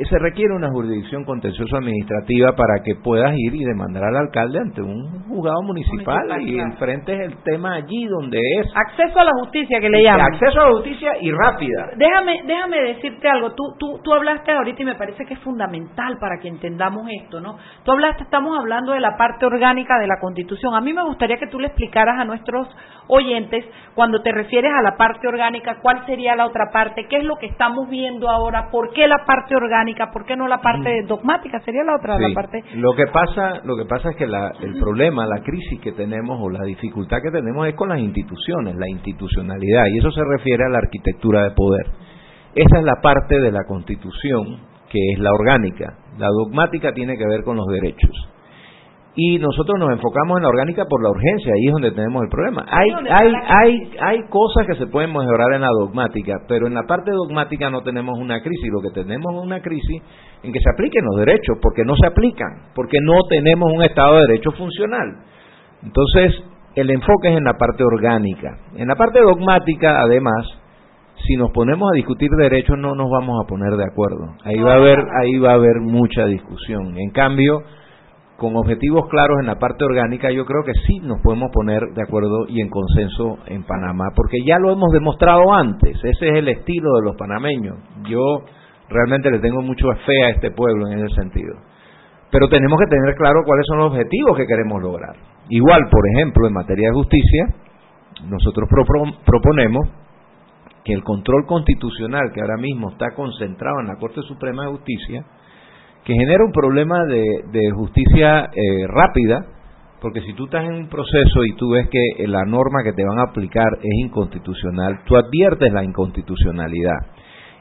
[0.08, 4.82] se requiere una jurisdicción contencioso administrativa para que puedas ir y demandar al alcalde ante
[4.82, 8.66] un juzgado municipal, y enfrente es el tema allí donde es.
[8.74, 10.32] Acceso a la justicia que le llaman.
[10.32, 11.90] Acceso a la justicia y rápida.
[11.96, 13.52] Déjame déjame decirte algo.
[13.52, 17.40] Tú tú tú hablaste ahorita y me parece que es fundamental para que entendamos esto
[17.40, 20.74] no tú hablaste estamos hablando de la parte orgánica de la Constitución.
[20.74, 22.68] A mí me gustaría que tú le explicaras a nuestros
[23.08, 27.24] oyentes cuando te refieres a la parte orgánica cuál sería la otra parte qué es
[27.24, 29.77] lo que estamos viendo ahora por qué la parte orgánica
[30.12, 31.60] ¿por qué no la parte dogmática?
[31.60, 32.62] Sería la otra, la parte.
[32.74, 36.50] Lo que pasa, lo que pasa es que el problema, la crisis que tenemos o
[36.50, 40.68] la dificultad que tenemos es con las instituciones, la institucionalidad, y eso se refiere a
[40.68, 41.86] la arquitectura de poder.
[42.54, 44.60] Esa es la parte de la Constitución
[44.90, 45.98] que es la orgánica.
[46.18, 48.10] La dogmática tiene que ver con los derechos
[49.20, 52.28] y nosotros nos enfocamos en la orgánica por la urgencia, ahí es donde tenemos el
[52.28, 52.64] problema.
[52.70, 56.84] Hay, hay, hay, hay cosas que se pueden mejorar en la dogmática, pero en la
[56.84, 60.02] parte dogmática no tenemos una crisis, lo que tenemos es una crisis
[60.44, 64.20] en que se apliquen los derechos, porque no se aplican, porque no tenemos un Estado
[64.20, 65.16] de Derecho funcional.
[65.82, 66.40] Entonces,
[66.76, 68.56] el enfoque es en la parte orgánica.
[68.76, 70.46] En la parte dogmática, además,
[71.26, 74.36] si nos ponemos a discutir derechos no nos vamos a poner de acuerdo.
[74.44, 76.96] Ahí va a haber, ahí va a haber mucha discusión.
[76.96, 77.64] En cambio,
[78.38, 82.02] con objetivos claros en la parte orgánica, yo creo que sí nos podemos poner de
[82.02, 86.46] acuerdo y en consenso en Panamá, porque ya lo hemos demostrado antes, ese es el
[86.46, 87.74] estilo de los panameños.
[88.08, 88.22] Yo
[88.88, 91.56] realmente le tengo mucho fe a este pueblo en ese sentido.
[92.30, 95.16] Pero tenemos que tener claro cuáles son los objetivos que queremos lograr.
[95.48, 97.46] Igual, por ejemplo, en materia de justicia,
[98.30, 98.68] nosotros
[99.26, 99.88] proponemos
[100.84, 105.24] que el control constitucional que ahora mismo está concentrado en la Corte Suprema de Justicia,
[106.08, 109.44] que genera un problema de, justicia eh, rápida,
[110.00, 113.04] porque si tú estás en un proceso y tú ves que la norma que te
[113.04, 116.96] van a aplicar es inconstitucional, tú adviertes la inconstitucionalidad.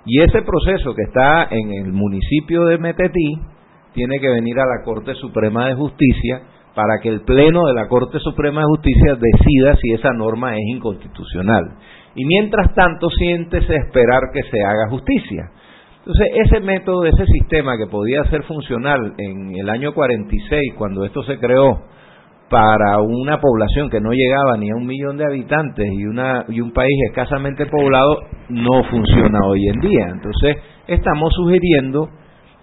[0.06, 3.38] Y ese proceso que está en el municipio de Metetí
[3.92, 6.40] tiene que venir a la Corte Suprema de Justicia
[6.74, 10.64] para que el Pleno de la Corte Suprema de Justicia decida si esa norma es
[10.70, 11.66] inconstitucional.
[12.16, 15.52] Y mientras tanto siéntese esperar que se haga justicia.
[16.08, 21.22] Entonces, ese método, ese sistema que podía ser funcional en el año 46, cuando esto
[21.24, 21.82] se creó,
[22.50, 26.62] para una población que no llegaba ni a un millón de habitantes y, una, y
[26.62, 30.08] un país escasamente poblado, no funciona hoy en día.
[30.14, 30.56] Entonces,
[30.88, 32.08] estamos sugiriendo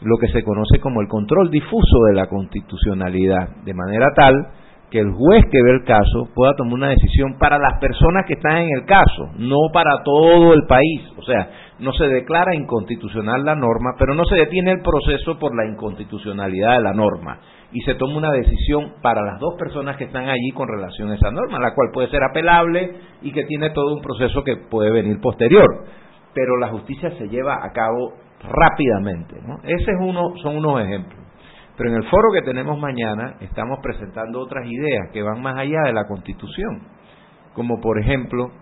[0.00, 4.32] lo que se conoce como el control difuso de la constitucionalidad, de manera tal
[4.90, 8.34] que el juez que ve el caso pueda tomar una decisión para las personas que
[8.34, 11.02] están en el caso, no para todo el país.
[11.18, 15.56] O sea, no se declara inconstitucional la norma, pero no se detiene el proceso por
[15.56, 17.40] la inconstitucionalidad de la norma
[17.72, 21.16] y se toma una decisión para las dos personas que están allí con relación a
[21.16, 24.92] esa norma, la cual puede ser apelable y que tiene todo un proceso que puede
[24.92, 25.66] venir posterior,
[26.32, 29.34] pero la justicia se lleva a cabo rápidamente.
[29.44, 29.56] ¿no?
[29.64, 31.18] Ese es uno, son unos ejemplos.
[31.76, 35.80] Pero en el foro que tenemos mañana estamos presentando otras ideas que van más allá
[35.86, 36.82] de la Constitución,
[37.54, 38.52] como por ejemplo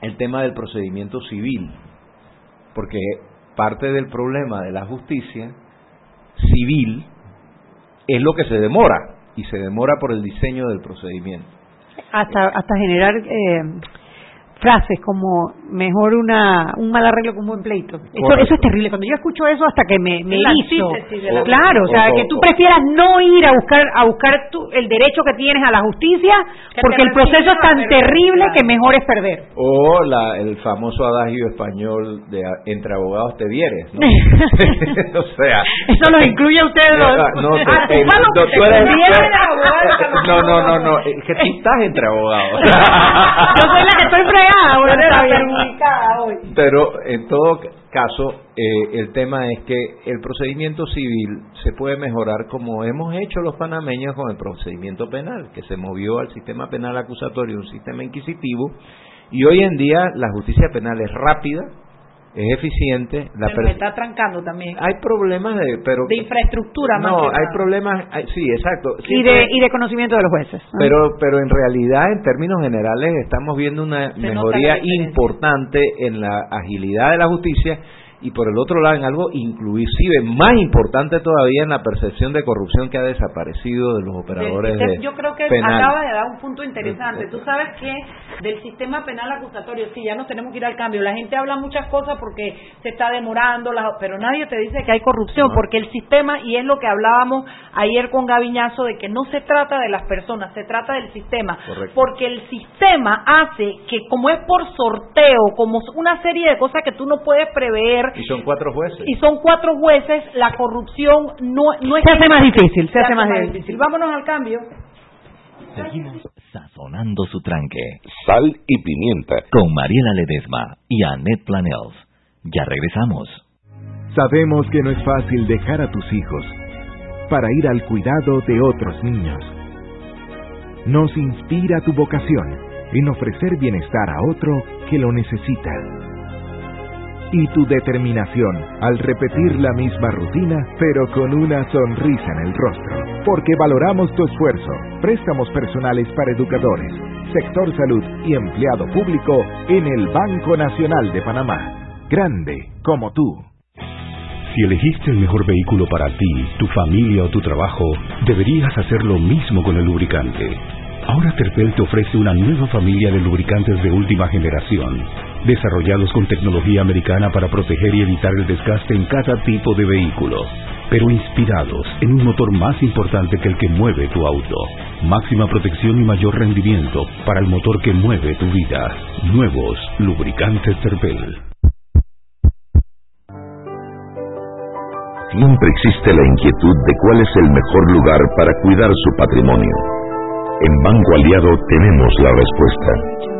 [0.00, 1.70] el tema del procedimiento civil,
[2.74, 2.98] porque
[3.56, 5.50] parte del problema de la justicia
[6.36, 7.04] civil
[8.06, 11.46] es lo que se demora, y se demora por el diseño del procedimiento.
[12.12, 13.62] Hasta, hasta generar eh,
[14.60, 17.96] frases como mejor una un mal arreglo que un buen pleito.
[17.96, 18.90] Eso, eso es terrible.
[18.90, 20.88] Cuando yo escucho eso hasta que me, me hizo.
[21.44, 25.22] Claro, o sea, que tú prefieras no ir a buscar a buscar tu, el derecho
[25.24, 26.34] que tienes a la justicia
[26.80, 29.44] porque el proceso es tan terrible que mejor es perder.
[29.56, 34.00] O la, el famoso adagio español de entre abogados te vieres, ¿no?
[35.20, 37.16] o sea, eso lo incluye a ustedes dos.
[40.30, 42.60] No, no, no, no, no, es que tú estás entre abogados.
[42.62, 44.20] yo soy la que estoy
[46.54, 52.46] pero en todo caso, eh, el tema es que el procedimiento civil se puede mejorar
[52.50, 56.96] como hemos hecho los panameños con el procedimiento penal, que se movió al sistema penal
[56.96, 58.72] acusatorio, un sistema inquisitivo,
[59.30, 61.62] y hoy en día la justicia penal es rápida,
[62.34, 63.28] es eficiente.
[63.38, 64.76] La pero me está trancando también.
[64.78, 66.98] Hay problemas de, pero de infraestructura.
[66.98, 68.90] No, hay problemas, sí, exacto.
[69.08, 70.62] y de y de conocimiento de los jueces.
[70.78, 77.12] Pero pero en realidad, en términos generales, estamos viendo una mejoría importante en la agilidad
[77.12, 77.78] de la justicia
[78.22, 82.44] y por el otro lado en algo inclusive más importante todavía en la percepción de
[82.44, 86.38] corrupción que ha desaparecido de los operadores de Yo creo que acaba de dar un
[86.38, 87.26] punto interesante.
[87.30, 87.94] Tú sabes que
[88.42, 91.00] del sistema penal acusatorio, sí, ya nos tenemos que ir al cambio.
[91.02, 95.00] La gente habla muchas cosas porque se está demorando, pero nadie te dice que hay
[95.00, 99.24] corrupción, porque el sistema, y es lo que hablábamos ayer con Gaviñazo, de que no
[99.30, 101.58] se trata de las personas, se trata del sistema.
[101.94, 106.92] Porque el sistema hace que como es por sorteo, como una serie de cosas que
[106.92, 109.00] tú no puedes prever, y son cuatro jueces.
[109.06, 112.04] Y son cuatro jueces, la corrupción no, no es...
[112.04, 113.76] Se hace más difícil, se, hace, más, difícil.
[113.76, 114.60] Vámonos al cambio.
[115.74, 118.00] Seguimos sazonando su tranque.
[118.26, 119.36] Sal y pimienta.
[119.50, 121.94] Con Mariela Ledesma y Annette Planels.
[122.44, 123.28] Ya regresamos.
[124.14, 126.44] Sabemos que no es fácil dejar a tus hijos
[127.28, 129.38] para ir al cuidado de otros niños.
[130.86, 132.58] Nos inspira tu vocación
[132.92, 135.70] en ofrecer bienestar a otro que lo necesita
[137.32, 143.22] y tu determinación al repetir la misma rutina, pero con una sonrisa en el rostro.
[143.24, 144.72] Porque valoramos tu esfuerzo.
[145.00, 146.92] Préstamos personales para educadores,
[147.32, 152.06] sector salud y empleado público en el Banco Nacional de Panamá.
[152.10, 153.44] Grande como tú.
[154.54, 157.84] Si elegiste el mejor vehículo para ti, tu familia o tu trabajo,
[158.26, 160.56] deberías hacer lo mismo con el lubricante.
[161.06, 166.82] Ahora Terpel te ofrece una nueva familia de lubricantes de última generación desarrollados con tecnología
[166.82, 170.36] americana para proteger y evitar el desgaste en cada tipo de vehículo,
[170.90, 174.56] pero inspirados en un motor más importante que el que mueve tu auto.
[175.04, 178.94] Máxima protección y mayor rendimiento para el motor que mueve tu vida.
[179.32, 181.38] Nuevos lubricantes Terpel.
[185.32, 189.76] Siempre existe la inquietud de cuál es el mejor lugar para cuidar su patrimonio.
[190.62, 193.39] En Banco Aliado tenemos la respuesta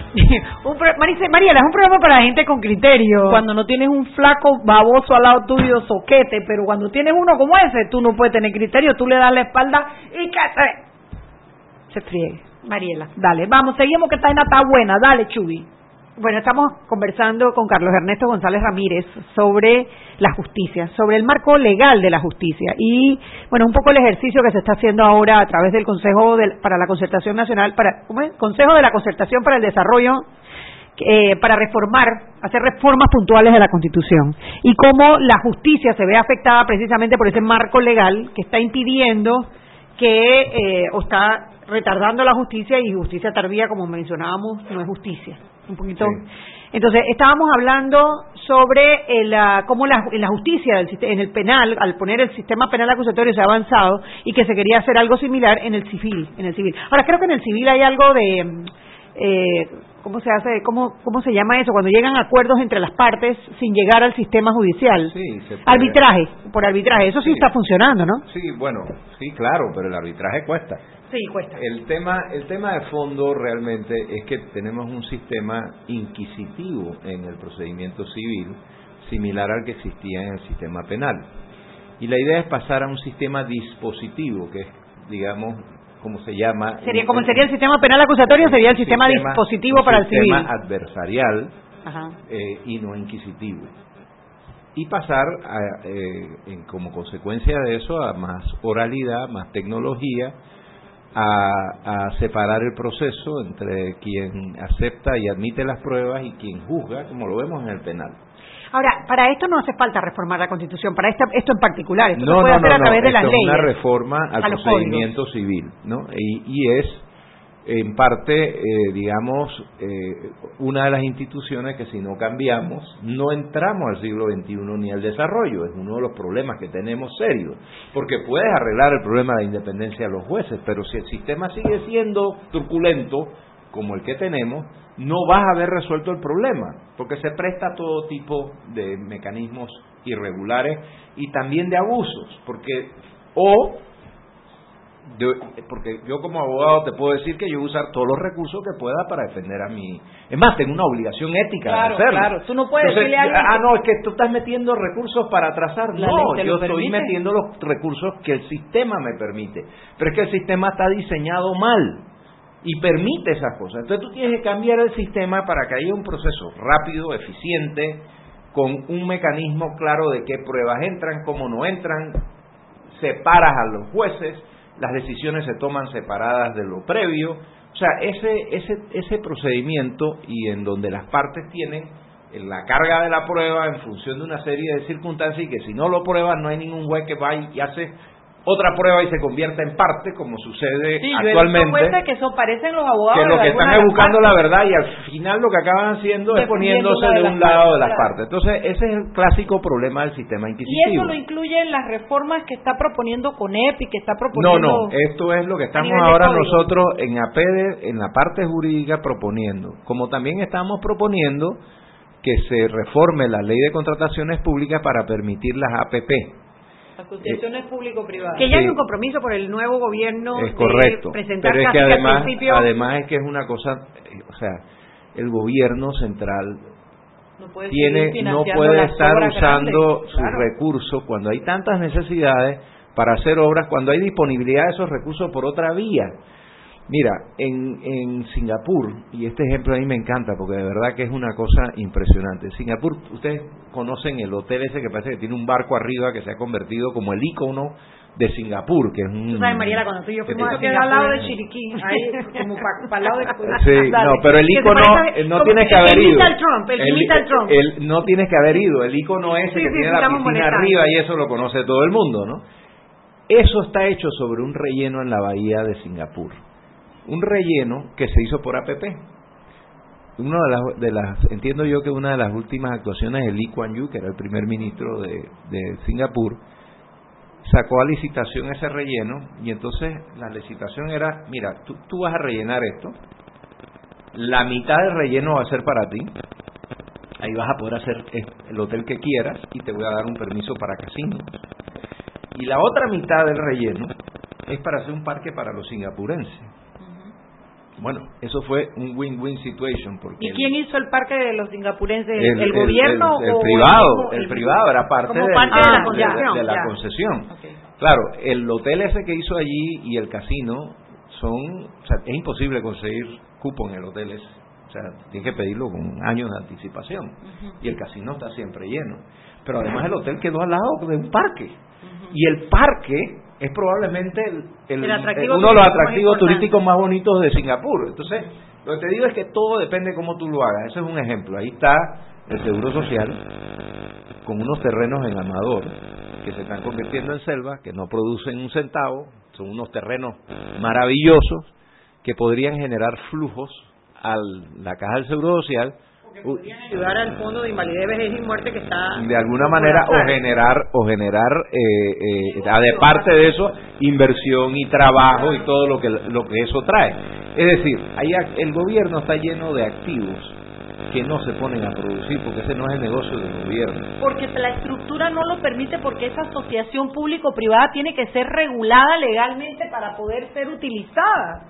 [0.65, 0.77] un
[1.31, 3.29] Mariela, es un programa para gente con criterio.
[3.29, 7.57] Cuando no tienes un flaco baboso al lado tuyo, soquete, pero cuando tienes uno como
[7.57, 12.01] ese, tú no puedes tener criterio, tú le das la espalda y que se, se
[12.01, 12.41] friegue.
[12.67, 15.65] Mariela, dale, vamos, seguimos que esta está buena, dale, Chubi.
[16.17, 19.87] Bueno, estamos conversando con Carlos Ernesto González Ramírez sobre
[20.21, 24.43] la justicia, sobre el marco legal de la justicia y, bueno, un poco el ejercicio
[24.43, 28.21] que se está haciendo ahora a través del Consejo para la Concertación Nacional, para, ¿cómo?
[28.37, 30.13] Consejo de la Concertación para el Desarrollo,
[30.99, 32.05] eh, para reformar,
[32.43, 37.27] hacer reformas puntuales de la Constitución y cómo la justicia se ve afectada precisamente por
[37.27, 39.47] ese marco legal que está impidiendo
[39.97, 45.39] que, eh, o está retardando la justicia y justicia tardía, como mencionábamos, no es justicia
[45.67, 46.05] un poquito.
[46.73, 51.95] Entonces, estábamos hablando sobre el, ah, cómo la, en la justicia, en el penal, al
[51.95, 55.59] poner el sistema penal acusatorio se ha avanzado y que se quería hacer algo similar
[55.63, 56.27] en el civil.
[56.37, 56.73] En el civil.
[56.89, 58.65] Ahora, creo que en el civil hay algo de...
[59.15, 59.67] Eh,
[60.01, 61.71] ¿Cómo se hace, cómo, cómo se llama eso?
[61.71, 65.11] Cuando llegan acuerdos entre las partes sin llegar al sistema judicial.
[65.13, 65.63] Sí, se puede.
[65.67, 67.09] Arbitraje, por arbitraje.
[67.09, 67.33] Eso sí, Sí.
[67.33, 68.13] está funcionando, ¿no?
[68.33, 68.79] Sí, bueno,
[69.19, 70.75] sí, claro, pero el arbitraje cuesta.
[71.11, 71.57] Sí, cuesta.
[71.61, 77.35] El tema, el tema de fondo realmente es que tenemos un sistema inquisitivo en el
[77.35, 78.55] procedimiento civil
[79.09, 81.15] similar al que existía en el sistema penal.
[81.99, 84.67] Y la idea es pasar a un sistema dispositivo, que es,
[85.09, 85.55] digamos,
[86.01, 86.79] como se llama...
[86.85, 90.33] Sería, como sería el sistema penal acusatorio, sería el sistema, dispositivo para el civil.
[90.33, 91.49] sistema adversarial
[91.85, 92.09] Ajá.
[92.29, 93.67] eh, y no inquisitivo.
[94.75, 100.33] Y pasar, a, eh, en- como consecuencia de eso, a más oralidad, más tecnología,
[101.13, 107.05] a, a separar el proceso entre quien acepta y admite las pruebas y quien juzga,
[107.07, 108.11] como lo vemos en el penal.
[108.73, 112.11] Ahora, para esto no hace falta reformar la Constitución, para esta- esto en particular.
[112.11, 113.49] Esto se no, puede no, hacer no, a través de esto las es leyes.
[113.53, 115.97] una reforma al procedimiento civil, ¿no?
[116.15, 116.85] Y, y es,
[117.65, 123.83] en parte, eh, digamos, eh, una de las instituciones que si no cambiamos, no entramos
[123.89, 125.65] al siglo XXI ni al desarrollo.
[125.65, 127.55] Es uno de los problemas que tenemos serios.
[127.93, 131.49] Porque puedes arreglar el problema de la independencia de los jueces, pero si el sistema
[131.53, 133.27] sigue siendo truculento,
[133.69, 134.65] como el que tenemos,
[134.97, 139.69] no vas a haber resuelto el problema, porque se presta todo tipo de mecanismos
[140.03, 140.79] irregulares
[141.15, 142.89] y también de abusos, porque
[143.35, 143.77] o
[145.17, 148.17] de- porque yo como abogado te puedo decir que yo voy a usar todos los
[148.19, 149.99] recursos que pueda para defender a mi
[150.29, 152.41] es más tengo una obligación ética Claro, de hacerlo claro.
[152.47, 155.27] Tú no puedes Entonces, decirle a alguien ah no es que tú estás metiendo recursos
[155.29, 156.91] para atrasar La no yo estoy permite.
[157.01, 159.65] metiendo los recursos que el sistema me permite
[159.97, 161.99] pero es que el sistema está diseñado mal
[162.63, 163.81] y permite esas cosas.
[163.81, 168.01] Entonces tú tienes que cambiar el sistema para que haya un proceso rápido, eficiente,
[168.53, 172.13] con un mecanismo claro de qué pruebas entran, cómo no entran,
[172.99, 174.37] separas a los jueces,
[174.81, 177.33] las decisiones se toman separadas de lo previo.
[177.33, 181.87] O sea, ese, ese, ese procedimiento y en donde las partes tienen
[182.33, 185.73] la carga de la prueba en función de una serie de circunstancias y que si
[185.73, 187.91] no lo prueban no hay ningún juez que vaya y hace
[188.43, 192.33] otra prueba y se convierta en parte como sucede Sí, yo actualmente jueces que son,
[192.35, 195.57] parecen los abogados que lo que están buscando la verdad y al final lo que
[195.57, 198.23] acaban haciendo es poniéndose de un lado de las partes.
[198.25, 200.91] Entonces, ese es el clásico problema del sistema Y inquisitivo.
[200.93, 204.67] eso lo incluye en las reformas que está proponiendo CONEP y que está No, proponiendo...
[204.67, 209.75] no, esto es lo que estamos ahora nosotros en APEDE, en la parte jurídica, proponiendo.
[209.85, 211.57] Como también estamos proponiendo
[212.23, 216.09] que se reforme la ley de contrataciones públicas para permitir las APP.
[216.97, 218.37] Asociaciones público-privadas.
[218.37, 221.11] Que ya hay un compromiso por el nuevo gobierno Es de correcto.
[221.11, 224.33] presentar Pero es que al además, principio- además es que es una cosa, eh, o
[224.35, 224.49] sea,
[225.15, 226.57] el gobierno central
[227.39, 230.37] no puede tiene no puede estar usando sus claro.
[230.37, 232.59] recursos cuando hay tantas necesidades
[232.95, 236.05] para hacer obras, cuando hay disponibilidad de esos recursos por otra vía.
[236.89, 241.03] Mira, en, en Singapur, y este ejemplo a mí me encanta porque de verdad que
[241.03, 242.47] es una cosa impresionante.
[242.47, 246.21] En Singapur, ustedes conocen el hotel ese que parece que tiene un barco arriba que
[246.21, 247.75] se ha convertido como el icono
[248.17, 249.31] de Singapur, que es un...
[249.31, 252.11] Tú sabes, Mariela, cuando tú y yo que fuimos Queda al lado de Chiriquí, ahí
[252.41, 252.55] como
[252.89, 253.25] para el lado de...
[253.63, 254.05] Sí, Dale.
[254.05, 256.21] no, pero el Que icono parece- eh, no como tienes que el que haber ido.
[256.23, 256.77] al Trump, el
[257.07, 257.49] que al Trump.
[257.51, 258.83] el- no tienes que haber ido.
[258.83, 260.57] El icono ese Sí, que sí, tiene la piscina molestando.
[260.57, 262.41] arriba y eso lo conoce todo el mundo, ¿no?
[263.29, 266.31] Eso está hecho sobre un relleno en la bahía de Singapur.
[267.07, 268.83] Un relleno que se hizo por APP.
[270.17, 270.37] Una
[270.77, 273.97] de las, entiendo yo que una de las últimas actuaciones de Lee Kuan Yew, que
[273.97, 275.09] era el primer ministro de,
[275.49, 276.37] de Singapur,
[277.51, 282.17] sacó a licitación ese relleno y entonces la licitación era, mira, tú, tú vas a
[282.17, 282.91] rellenar esto,
[284.13, 285.99] la mitad del relleno va a ser para ti,
[287.19, 288.05] ahí vas a poder hacer
[288.49, 291.17] el hotel que quieras y te voy a dar un permiso para casino.
[292.35, 293.87] Y la otra mitad del relleno
[294.47, 296.60] es para hacer un parque para los singapurenses.
[297.81, 301.49] Bueno, eso fue un win-win situation porque ¿Y el- quién hizo el parque de los
[301.49, 302.15] singapurenses?
[302.15, 306.33] ¿El, el, el- gobierno el- el o privado, el privado era parte, de la concesión,
[306.35, 306.63] de la ya.
[306.67, 307.21] concesión.
[307.31, 307.45] Ok.
[307.79, 310.75] Claro, el hotel ese que hizo allí y el casino
[311.19, 313.05] son, o sea, es imposible conseguir
[313.39, 314.25] cupo en el hotel ese.
[314.67, 317.11] O sea, tienes que pedirlo con años de anticipación.
[317.61, 318.97] Y el casino está siempre lleno.
[319.43, 321.51] Pero además el hotel quedó al lado de un parque.
[322.13, 322.95] Y el parque
[323.41, 327.31] es probablemente el, el- El atractivo uno de los más atractivos turísticos más bonitos de
[327.31, 327.87] Singapur.
[327.89, 328.23] Entonces,
[328.65, 330.67] lo que te digo es que todo depende de cómo tú lo hagas.
[330.71, 331.37] Ese es un ejemplo.
[331.37, 331.73] Ahí está
[332.29, 333.09] el Seguro Social
[334.25, 335.63] con unos terrenos en Amador
[336.23, 340.13] que se están convirtiendo en selva, que no producen un centavo, son unos terrenos
[340.61, 341.51] maravillosos
[342.03, 343.49] que podrían generar flujos
[344.03, 344.15] a
[344.63, 345.73] la caja del Seguro Social
[346.69, 350.57] ayudar al fondo de invalidez, vejez y muerte que está de alguna manera o generar
[350.73, 351.91] o generar eh,
[352.35, 356.61] eh, de parte de eso inversión y trabajo y todo lo que lo que eso
[356.63, 356.93] trae.
[357.35, 360.35] Es decir ahí el gobierno está lleno de activos
[360.91, 363.87] que no se ponen a producir porque ese no es el negocio del gobierno.
[363.99, 369.65] Porque la estructura no lo permite porque esa asociación público-privada tiene que ser regulada legalmente
[369.71, 371.45] para poder ser utilizada.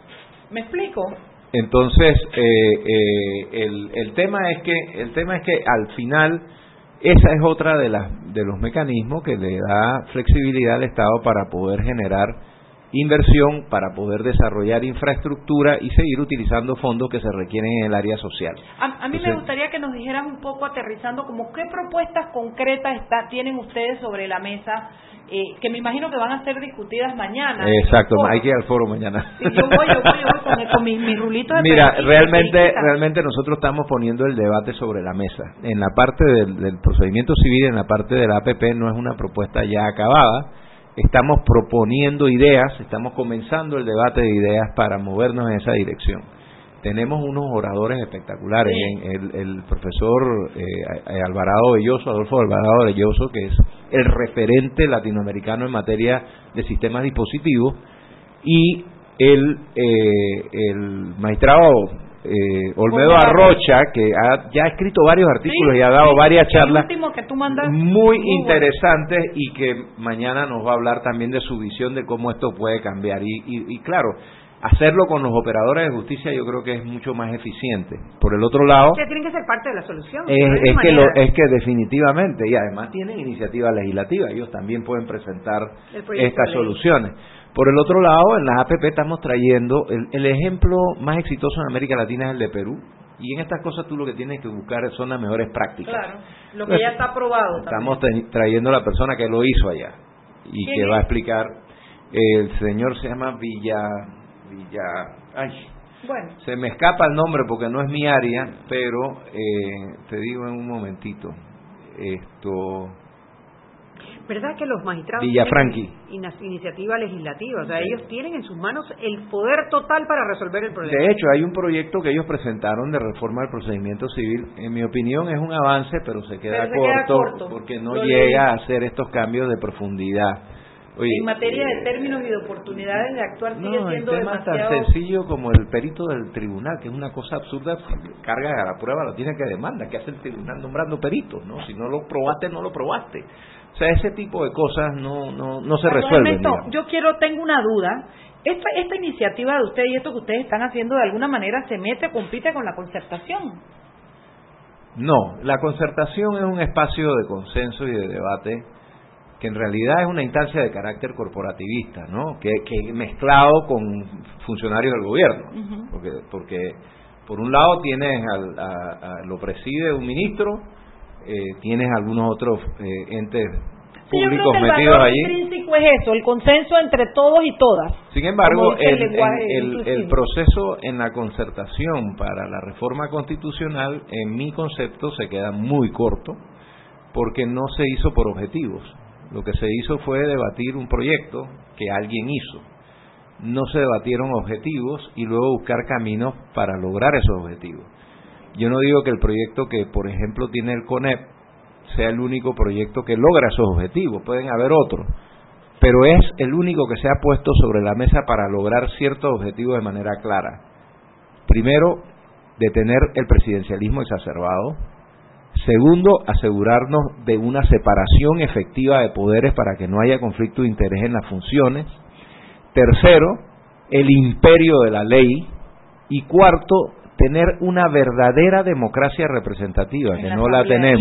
[0.52, 1.02] Me explico
[1.54, 6.42] entonces, eh, eh, el, el, tema es que el tema es que al final
[7.02, 11.50] esa es otra de las de los mecanismos que le da flexibilidad al Estado para
[11.50, 12.28] poder generar
[12.94, 18.18] inversión, para poder desarrollar infraestructura y seguir utilizando fondos que se requieren en el área
[18.18, 18.54] social.
[18.80, 23.28] A, mí me gustaría que nos dijeran un poco aterrizando como qué propuestas concretas está,
[23.30, 24.90] tienen ustedes sobre la mesa
[25.32, 27.66] eh, que me imagino que van a ser discutidas mañana.
[27.84, 29.38] Exacto, hay que ir al foro mañana.
[29.40, 34.26] yo voy, yo voy, con, mi, mi, rulito de Mira, realmente, realmente nosotros estamos poniendo
[34.26, 35.44] el debate sobre la mesa.
[35.64, 38.98] En la parte del, del procedimiento civil, en la parte de la APP, no es
[38.98, 40.52] una propuesta ya acabada.
[40.98, 46.41] Estamos proponiendo ideas, estamos comenzando el debate de ideas para movernos en esa dirección
[46.82, 48.74] tenemos unos oradores espectaculares.
[49.04, 53.54] El, el, profesor eh, Alvarado Belloso, Adolfo Alvarado Belloso, que es
[53.92, 56.24] el referente latinoamericano en materia
[56.54, 57.76] de sistemas dispositivos,
[58.44, 58.84] y
[59.20, 60.78] el, eh, el
[61.20, 61.70] magistrado
[62.24, 66.86] eh, Olmedo Arrocha, que ha, ya ha escrito varios artículos y ha dado varias charlas
[67.72, 72.32] muy interesantes y que mañana nos va a hablar también de su visión de cómo
[72.32, 73.22] esto puede cambiar.
[73.24, 74.10] Y, y claro,
[74.62, 77.98] hacerlo con los operadores de justicia yo creo que es mucho más eficiente.
[78.20, 78.94] Por el otro lado...
[78.94, 80.26] Que tienen que ser parte de la solución.
[80.28, 85.62] Es, que, lo, es que definitivamente, y además tienen iniciativa legislativa, ellos también pueden presentar
[85.94, 87.14] estas soluciones.
[87.54, 91.72] Por el otro lado, en las APP estamos trayendo, el, el ejemplo más exitoso en
[91.72, 92.80] América Latina es el de Perú,
[93.20, 95.94] y en estas cosas tú lo que tienes que buscar son las mejores prácticas.
[95.94, 96.20] Claro,
[96.56, 97.60] lo que ya está aprobado.
[97.60, 98.00] Estamos
[98.32, 99.92] trayendo a la persona que lo hizo allá
[100.46, 101.46] y que va a explicar.
[102.12, 103.84] El señor se llama Villa
[104.52, 104.84] Villa,
[105.34, 105.50] ay,
[106.06, 106.40] bueno.
[106.46, 110.56] se me escapa el nombre porque no es mi área, pero eh, te digo en
[110.56, 111.30] un momentito,
[111.98, 112.90] esto...
[114.28, 115.90] ¿Verdad que los magistrados Villafranqui.
[116.08, 117.64] tienen iniciativa legislativa?
[117.64, 120.98] O sea, ellos tienen en sus manos el poder total para resolver el problema.
[120.98, 124.54] De hecho, hay un proyecto que ellos presentaron de reforma del procedimiento civil.
[124.58, 126.70] En mi opinión es un avance, pero se queda,
[127.08, 130.61] corto, porque no llega a hacer estos cambios de profundidad
[130.98, 134.70] en materia de términos y de oportunidades de actuar sigue no, siendo el tema tan
[134.70, 137.78] sencillo como el perito del tribunal, que es una cosa absurda,
[138.22, 141.66] carga a la prueba, lo tiene que demandar, que hace el tribunal nombrando peritos, ¿no?
[141.66, 143.24] Si no lo probaste, no lo probaste.
[143.74, 146.42] O sea, ese tipo de cosas no no, no se resuelven.
[146.72, 148.08] Yo quiero, tengo una duda.
[148.44, 151.78] Esta, esta iniciativa de ustedes y esto que ustedes están haciendo de alguna manera se
[151.78, 153.62] mete, compite con la concertación.
[154.98, 158.64] No, la concertación es un espacio de consenso y de debate
[159.42, 162.40] que en realidad es una instancia de carácter corporativista, ¿no?
[162.40, 163.82] Que, que mezclado con
[164.46, 166.76] funcionarios del gobierno, porque, porque
[167.26, 170.60] por un lado tienes al, lo preside un ministro,
[171.26, 173.48] eh, tienes algunos otros eh, entes
[174.12, 175.42] públicos el metidos allí.
[175.42, 177.94] intrínseco es eso, el consenso entre todos y todas.
[178.14, 185.10] Sin embargo, el, el, proceso en la concertación para la reforma constitucional, en mi concepto,
[185.16, 186.34] se queda muy corto
[187.12, 188.84] porque no se hizo por objetivos.
[189.32, 192.62] Lo que se hizo fue debatir un proyecto que alguien hizo.
[193.40, 197.86] No se debatieron objetivos y luego buscar caminos para lograr esos objetivos.
[198.58, 201.20] Yo no digo que el proyecto que, por ejemplo, tiene el CONEP
[201.96, 205.08] sea el único proyecto que logra esos objetivos, pueden haber otros,
[205.80, 209.76] pero es el único que se ha puesto sobre la mesa para lograr ciertos objetivos
[209.76, 210.62] de manera clara.
[211.48, 212.04] Primero,
[212.60, 214.78] detener el presidencialismo exacerbado,
[215.66, 221.04] Segundo, asegurarnos de una separación efectiva de poderes para que no haya conflicto de interés
[221.04, 221.86] en las funciones.
[222.74, 223.28] Tercero,
[223.92, 225.48] el imperio de la ley.
[226.10, 231.00] Y cuarto, tener una verdadera democracia representativa, que no la tenemos.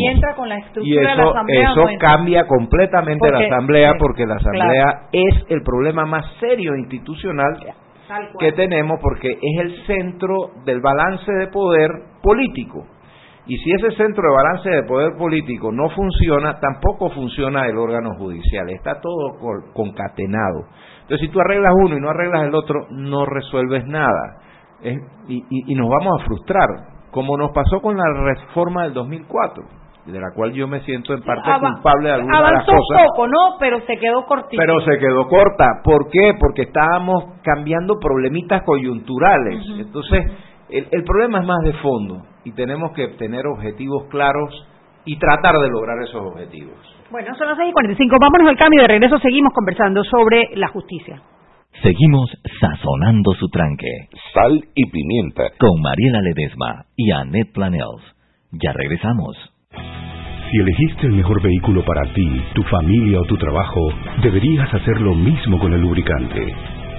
[0.82, 6.76] Y, eso, eso cambia completamente la Asamblea, porque la Asamblea es el problema más serio
[6.76, 7.56] institucional
[8.38, 11.90] que tenemos, porque es el centro del balance de poder
[12.22, 12.86] político.
[13.50, 18.14] Y si ese centro de balance de poder político no funciona, tampoco funciona el órgano
[18.14, 18.70] judicial.
[18.70, 20.66] Está todo concatenado.
[21.02, 24.38] Entonces, si tú arreglas uno y no arreglas el otro, no resuelves nada.
[25.26, 26.68] y, nos vamos a frustrar,
[27.10, 29.64] como nos pasó con la reforma del 2004
[30.06, 33.06] de la cual yo me siento en parte culpable de algunas de las cosas.
[33.08, 33.58] Poco, ¿no?
[33.58, 34.62] Pero se quedó cortita.
[34.64, 35.66] Pero se quedó corta.
[35.82, 36.34] ¿Por qué?
[36.38, 39.60] Porque estábamos cambiando problemitas coyunturales.
[39.76, 40.24] Entonces,
[40.68, 44.50] El, el problema es más de fondo y tenemos que tener objetivos claros
[45.04, 46.76] y tratar de lograr esos objetivos.
[47.10, 48.16] Bueno, son las 6 y 45.
[48.20, 48.82] Vámonos al cambio.
[48.82, 51.20] De regreso seguimos conversando sobre la justicia.
[51.82, 52.30] Seguimos
[52.60, 54.08] sazonando su tranque.
[54.34, 55.50] Sal y pimienta.
[55.58, 58.02] Con Mariela Ledesma y Annette Planels.
[58.52, 59.36] Ya regresamos.
[60.50, 63.80] Si elegiste el mejor vehículo para ti, tu familia o tu trabajo,
[64.22, 66.79] deberías hacer lo mismo con el lubricante.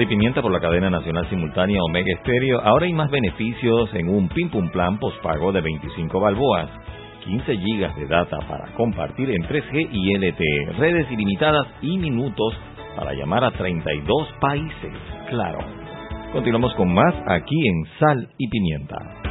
[0.00, 2.58] Sal y pimienta por la cadena nacional simultánea Omega Estéreo.
[2.62, 6.70] Ahora hay más beneficios en un Pim Pum Plan postpago de 25 balboas.
[7.22, 12.54] 15 gigas de data para compartir en 3G y LTE, redes ilimitadas y minutos
[12.96, 14.94] para llamar a 32 países.
[15.28, 15.58] Claro.
[16.32, 19.29] Continuamos con más aquí en Sal y Pimienta.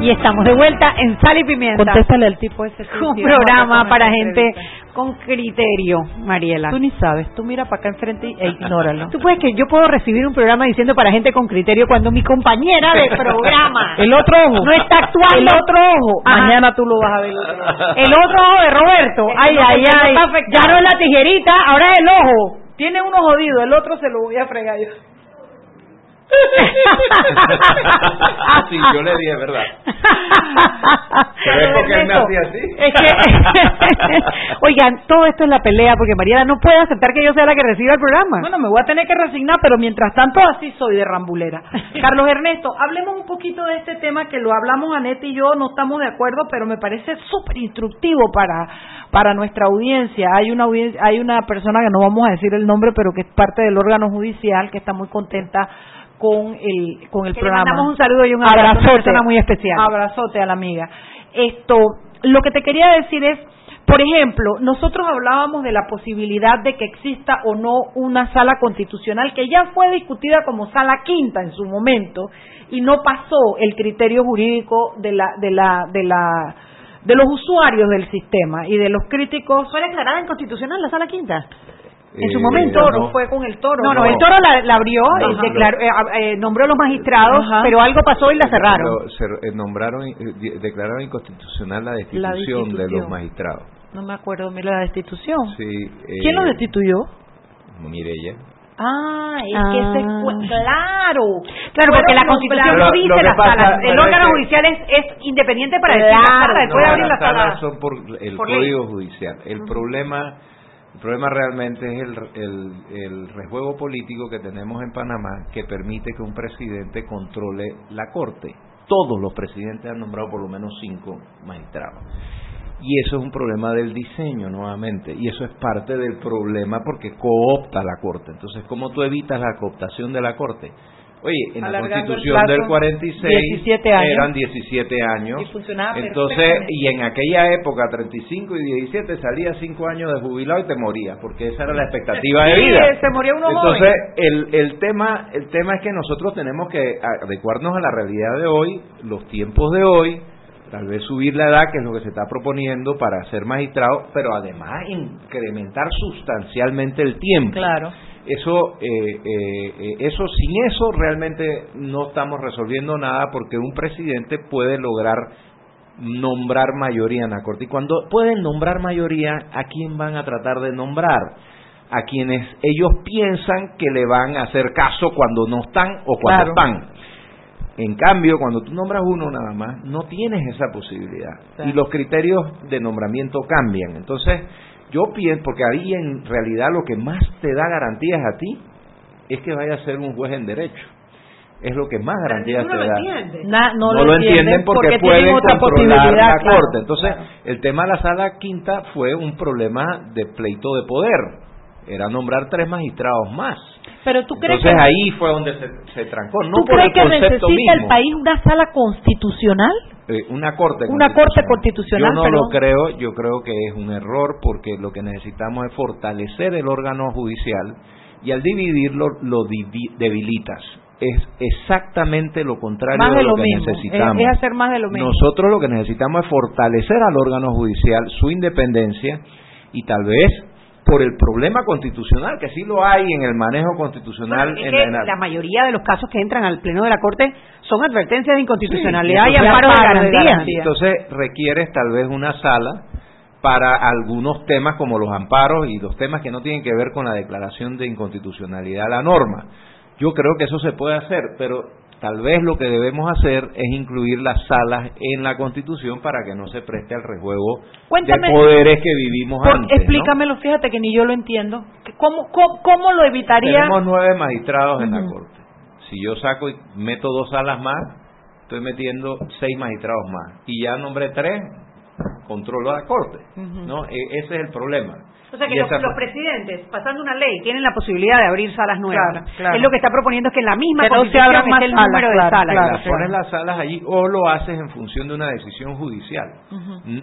[0.00, 1.84] Y estamos de vuelta en Sal y Pimienta.
[1.84, 2.86] Contéstale al tipo ese.
[3.02, 4.54] Un programa para gente
[4.94, 6.70] con criterio, Mariela.
[6.70, 9.08] Tú ni sabes, tú mira para acá enfrente e ignóralo.
[9.10, 12.22] Tú puedes que yo puedo recibir un programa diciendo para gente con criterio cuando mi
[12.22, 15.36] compañera de programa el otro ojo no está actuando.
[15.36, 16.42] El otro ojo, Ajá.
[16.44, 17.32] mañana tú lo vas a ver.
[17.96, 19.26] El otro ojo de Roberto.
[19.36, 20.14] Ay, ay, ay.
[20.50, 22.56] Ya no es la tijerita, ahora es el ojo.
[22.76, 25.09] Tiene uno jodido, el otro se lo voy a fregar yo.
[28.70, 29.64] sí, yo le dije, ¿verdad?
[31.44, 32.58] Pero es porque él me hacía así.
[32.78, 33.06] Es que,
[34.62, 37.54] oigan, todo esto es la pelea porque Mariela no puede aceptar que yo sea la
[37.54, 38.40] que reciba el programa.
[38.40, 41.62] Bueno, me voy a tener que resignar, pero mientras tanto así soy de rambulera.
[42.00, 45.70] Carlos Ernesto, hablemos un poquito de este tema que lo hablamos Anette y yo, no
[45.70, 48.68] estamos de acuerdo, pero me parece súper instructivo para
[49.10, 50.28] para nuestra audiencia.
[50.34, 53.22] Hay una audiencia, hay una persona que no vamos a decir el nombre, pero que
[53.22, 55.68] es parte del órgano judicial que está muy contenta
[56.20, 57.64] con el con el Que le programa.
[57.64, 59.80] mandamos un saludo y un abrazo, una abrazote, persona muy especial.
[59.80, 60.88] Abrazote a la amiga.
[61.32, 61.78] Esto,
[62.22, 63.38] lo que te quería decir es
[63.86, 69.32] por ejemplo, nosotros hablábamos de la posibilidad de que exista o no una sala constitucional
[69.34, 72.26] que ya fue discutida como sala quinta en su momento
[72.70, 76.54] y no pasó el criterio jurídico de la de la de la
[77.04, 79.68] de los usuarios del sistema y de los críticos.
[79.72, 81.46] ¿Fue declarada inconstitucional la sala quinta?
[82.12, 83.10] En su Eh, momento no.
[83.12, 83.82] fue con el toro.
[83.84, 85.02] No, no, el toro la, la abrió,
[85.42, 85.88] declaró- eh,
[86.32, 87.60] eh, nombró a los magistrados, Ajá.
[87.62, 88.84] pero algo pasó y la cerraron.
[89.06, 89.08] Pero
[89.40, 90.14] se eh, nombraron, eh,
[90.60, 93.62] declararon inconstitucional la La destitución, de los magistrados.
[93.94, 95.38] No me acuerdo de la destitución.
[95.56, 96.96] Sí, eh, ¿Quién lo destituyó?
[97.80, 98.34] Mireya.
[98.82, 99.70] Ah, es Ah.
[99.72, 101.24] que ese fue, claro.
[101.74, 103.78] Claro, porque la constitución no dice las pasa- salas.
[103.82, 106.86] El es órgano que- judicial es, es independiente para decir la Claro, sala, después de
[106.86, 107.60] No, abrir la las salas sala.
[107.60, 108.58] son por el por ley.
[108.58, 109.36] Código Judicial.
[109.44, 110.34] El problema
[110.94, 116.12] el problema realmente es el, el, el rejuego político que tenemos en Panamá que permite
[116.16, 118.54] que un presidente controle la Corte.
[118.86, 122.02] Todos los presidentes han nombrado por lo menos cinco magistrados.
[122.82, 125.14] Y eso es un problema del diseño nuevamente.
[125.14, 128.32] Y eso es parte del problema porque coopta la Corte.
[128.32, 130.72] Entonces, ¿cómo tú evitas la cooptación de la Corte?
[131.22, 133.22] Oye, en la Alargando Constitución plazo, del 46
[133.62, 134.12] 17 años.
[134.12, 135.42] eran 17 años.
[135.42, 140.60] Y funcionaba Entonces, y en aquella época, 35 y 17, salía 5 años de jubilado
[140.60, 143.00] y te morías, porque esa era la expectativa de vida.
[143.00, 144.14] se moría uno Entonces, joven.
[144.16, 148.46] el, el, tema, el tema es que nosotros tenemos que adecuarnos a la realidad de
[148.46, 150.22] hoy, los tiempos de hoy,
[150.70, 154.06] tal vez subir la edad, que es lo que se está proponiendo para ser magistrado,
[154.14, 157.52] pero además incrementar sustancialmente el tiempo.
[157.52, 157.90] Claro.
[158.26, 164.38] Eso, eh, eh, eh, eso, sin eso realmente no estamos resolviendo nada porque un presidente
[164.50, 165.16] puede lograr
[165.98, 167.64] nombrar mayoría en la corte.
[167.64, 171.18] Y cuando pueden nombrar mayoría, ¿a quién van a tratar de nombrar?
[171.90, 176.52] A quienes ellos piensan que le van a hacer caso cuando no están o cuando
[176.52, 176.78] Claro.
[176.78, 176.90] están.
[177.76, 181.32] En cambio, cuando tú nombras uno nada más, no tienes esa posibilidad.
[181.56, 181.70] Claro.
[181.70, 183.96] Y los criterios de nombramiento cambian.
[183.96, 184.42] Entonces,
[184.90, 188.58] yo pienso, porque ahí en realidad lo que más te da garantías a ti
[189.28, 190.86] es que vaya a ser un juez en derecho.
[191.62, 192.86] Es lo que más garantías te da.
[193.44, 196.58] Na- no, no, lo entienden porque, pueden controlar la claro.
[196.58, 196.78] corte.
[196.78, 197.14] Entonces,
[197.44, 201.49] el tema de la sala quinta fue un problema de pleito de poder.
[201.92, 203.58] Era nombrar tres magistrados más.
[204.04, 206.42] Pero tú crees Entonces que ahí fue donde se, se trancó.
[206.44, 207.72] No ¿Tú por crees el que necesita mismo.
[207.74, 209.72] el país una sala constitucional?
[210.08, 212.40] Eh, una corte Una corte constitucional, Yo no perdón.
[212.42, 216.66] lo creo, yo creo que es un error porque lo que necesitamos es fortalecer el
[216.68, 217.74] órgano judicial
[218.22, 219.44] y al dividirlo lo
[219.98, 220.62] debilitas.
[221.00, 223.66] Es exactamente lo contrario Más de lo que mismo.
[223.66, 224.16] necesitamos.
[224.20, 225.08] Es- es hacer más de lo mismo.
[225.08, 229.20] Nosotros lo que necesitamos es fortalecer al órgano judicial, su independencia
[229.72, 230.30] y tal vez
[230.84, 234.52] por el problema constitucional, que sí lo hay en el manejo constitucional.
[234.52, 236.90] Bueno, en que en la- la mayoría de los casos que entran al Pleno de
[236.90, 240.42] la Corte son advertencias de inconstitucionalidad Sí, y amparo de amparo garantía.
[240.58, 242.82] Entonces requieres tal vez una sala
[243.42, 247.04] para algunos temas como los amparos y los temas que no tienen que ver con
[247.06, 249.46] la declaración de inconstitucionalidad la norma.
[249.98, 251.62] Yo creo que eso se puede hacer, pero
[252.00, 256.34] tal vez lo que debemos hacer es incluir las salas en la Constitución para que
[256.34, 258.28] no se preste al rejuego Cuéntame.
[258.28, 259.70] de poderes que vivimos Por- antes.
[259.70, 259.76] ¿no?
[259.76, 261.64] explícamelo, fíjate que ni yo lo entiendo.
[261.98, 263.52] ¿Cómo, cómo, cómo lo evitaría?
[263.52, 265.04] Tenemos nueve magistrados en la.
[265.04, 265.38] Corte.
[265.90, 267.76] Si yo saco y meto dos salas más,
[268.42, 270.40] estoy metiendo seis magistrados más.
[270.46, 271.42] Y ya nombré tres,
[272.30, 273.18] controlo la Corte.
[273.66, 273.84] ¿no?
[273.86, 274.94] E- ese es el problema.
[275.32, 278.80] O sea que los, los presidentes, pasando una ley, tienen la posibilidad de abrir salas
[278.80, 279.12] nuevas.
[279.12, 279.54] Claro, claro.
[279.56, 281.42] Es lo que está proponiendo es que en la misma Que no se constitución abran
[281.42, 282.54] esté más el salas, número de claro, salas.
[282.72, 286.26] las pones las salas allí o lo haces en función de una decisión judicial.